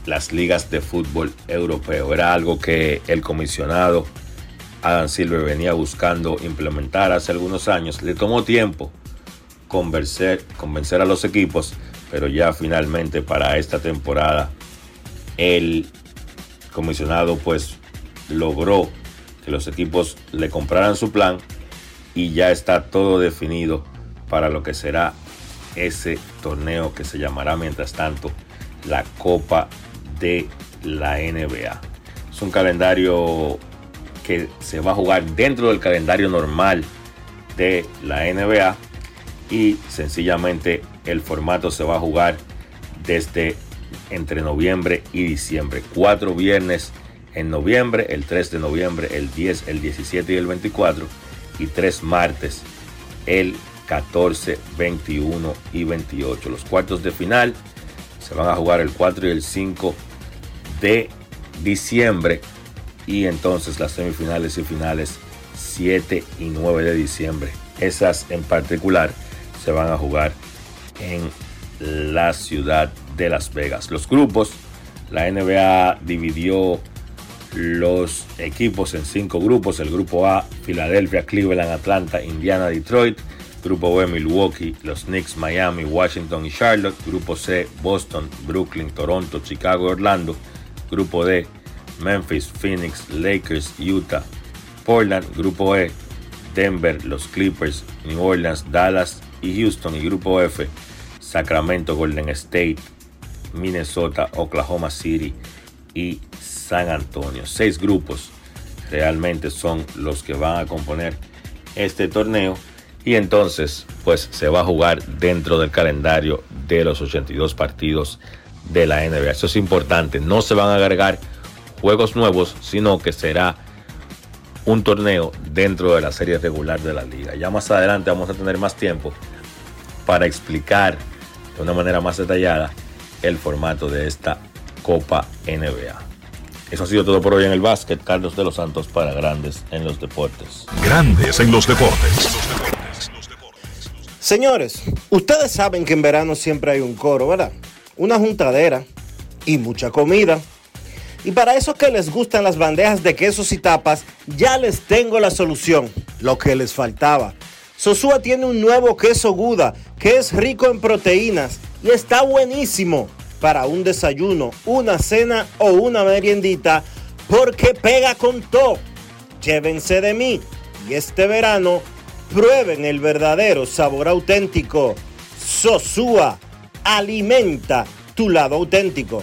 [0.06, 2.12] las ligas de fútbol europeo.
[2.12, 4.06] Era algo que el comisionado
[4.82, 8.02] Adam Silver venía buscando implementar hace algunos años.
[8.02, 8.90] Le tomó tiempo
[9.68, 11.74] convencer, convencer a los equipos,
[12.10, 14.50] pero ya finalmente para esta temporada
[15.38, 15.86] el
[16.72, 17.76] comisionado pues
[18.28, 18.90] logró
[19.44, 21.38] que los equipos le compraran su plan
[22.14, 23.84] y ya está todo definido
[24.28, 25.14] para lo que será
[25.76, 28.30] ese torneo que se llamará mientras tanto
[28.86, 29.68] la Copa
[30.18, 30.48] de
[30.82, 31.80] la NBA.
[32.30, 33.58] Es un calendario
[34.26, 36.84] que se va a jugar dentro del calendario normal
[37.56, 38.76] de la NBA
[39.50, 42.36] y sencillamente el formato se va a jugar
[43.04, 43.56] desde
[44.10, 45.82] entre noviembre y diciembre.
[45.94, 46.92] Cuatro viernes
[47.34, 51.06] en noviembre, el 3 de noviembre, el 10, el 17 y el 24
[51.58, 52.62] y tres martes,
[53.26, 53.54] el
[53.86, 56.50] 14, 21 y 28.
[56.50, 57.54] Los cuartos de final
[58.20, 59.94] se van a jugar el 4 y el 5
[60.80, 61.08] de
[61.62, 62.40] diciembre
[63.06, 65.18] y entonces las semifinales y finales
[65.56, 67.50] 7 y 9 de diciembre.
[67.80, 69.10] Esas en particular
[69.64, 70.32] se van a jugar
[71.00, 71.30] en
[71.80, 73.90] la ciudad de Las Vegas.
[73.90, 74.52] Los grupos,
[75.10, 76.80] la NBA dividió
[77.54, 79.80] los equipos en cinco grupos.
[79.80, 83.18] El grupo A, Filadelfia, Cleveland, Atlanta, Indiana, Detroit.
[83.62, 86.94] Grupo B, Milwaukee, los Knicks, Miami, Washington y Charlotte.
[87.04, 90.36] Grupo C, Boston, Brooklyn, Toronto, Chicago Orlando.
[90.90, 91.46] Grupo D,
[92.00, 94.22] Memphis, Phoenix, Lakers, Utah,
[94.84, 95.26] Portland.
[95.36, 95.90] Grupo E,
[96.54, 99.96] Denver, los Clippers, New Orleans, Dallas y Houston.
[99.96, 100.68] Y Grupo F,
[101.18, 102.76] Sacramento, Golden State,
[103.52, 105.34] Minnesota, Oklahoma City
[105.94, 107.46] y San Antonio.
[107.46, 108.30] Seis grupos
[108.90, 111.16] realmente son los que van a componer
[111.74, 112.56] este torneo
[113.04, 118.18] y entonces, pues se va a jugar dentro del calendario de los 82 partidos
[118.70, 119.30] de la NBA.
[119.30, 120.20] Eso es importante.
[120.20, 121.18] No se van a agregar
[121.80, 123.56] juegos nuevos, sino que será
[124.66, 127.34] un torneo dentro de la serie regular de la liga.
[127.34, 129.12] Ya más adelante vamos a tener más tiempo
[130.04, 130.98] para explicar
[131.56, 132.70] de una manera más detallada
[133.22, 134.38] el formato de esta
[134.82, 135.98] Copa NBA.
[136.70, 138.02] Eso ha sido todo por hoy en el básquet.
[138.02, 140.66] Carlos de los Santos para Grandes en los Deportes.
[140.84, 142.36] Grandes en los Deportes.
[144.20, 147.52] Señores, ustedes saben que en verano siempre hay un coro, ¿verdad?
[147.96, 148.84] Una juntadera
[149.46, 150.38] y mucha comida.
[151.24, 155.18] Y para esos que les gustan las bandejas de quesos y tapas, ya les tengo
[155.18, 155.90] la solución,
[156.20, 157.34] lo que les faltaba.
[157.78, 163.08] Sosúa tiene un nuevo queso Guda que es rico en proteínas y está buenísimo
[163.40, 166.82] para un desayuno, una cena o una meriendita
[167.28, 168.78] porque pega con todo.
[169.40, 170.40] Llévense de mí
[170.88, 171.80] y este verano
[172.34, 174.94] Prueben el verdadero sabor auténtico.
[175.42, 176.38] Sosúa,
[176.84, 179.22] alimenta tu lado auténtico.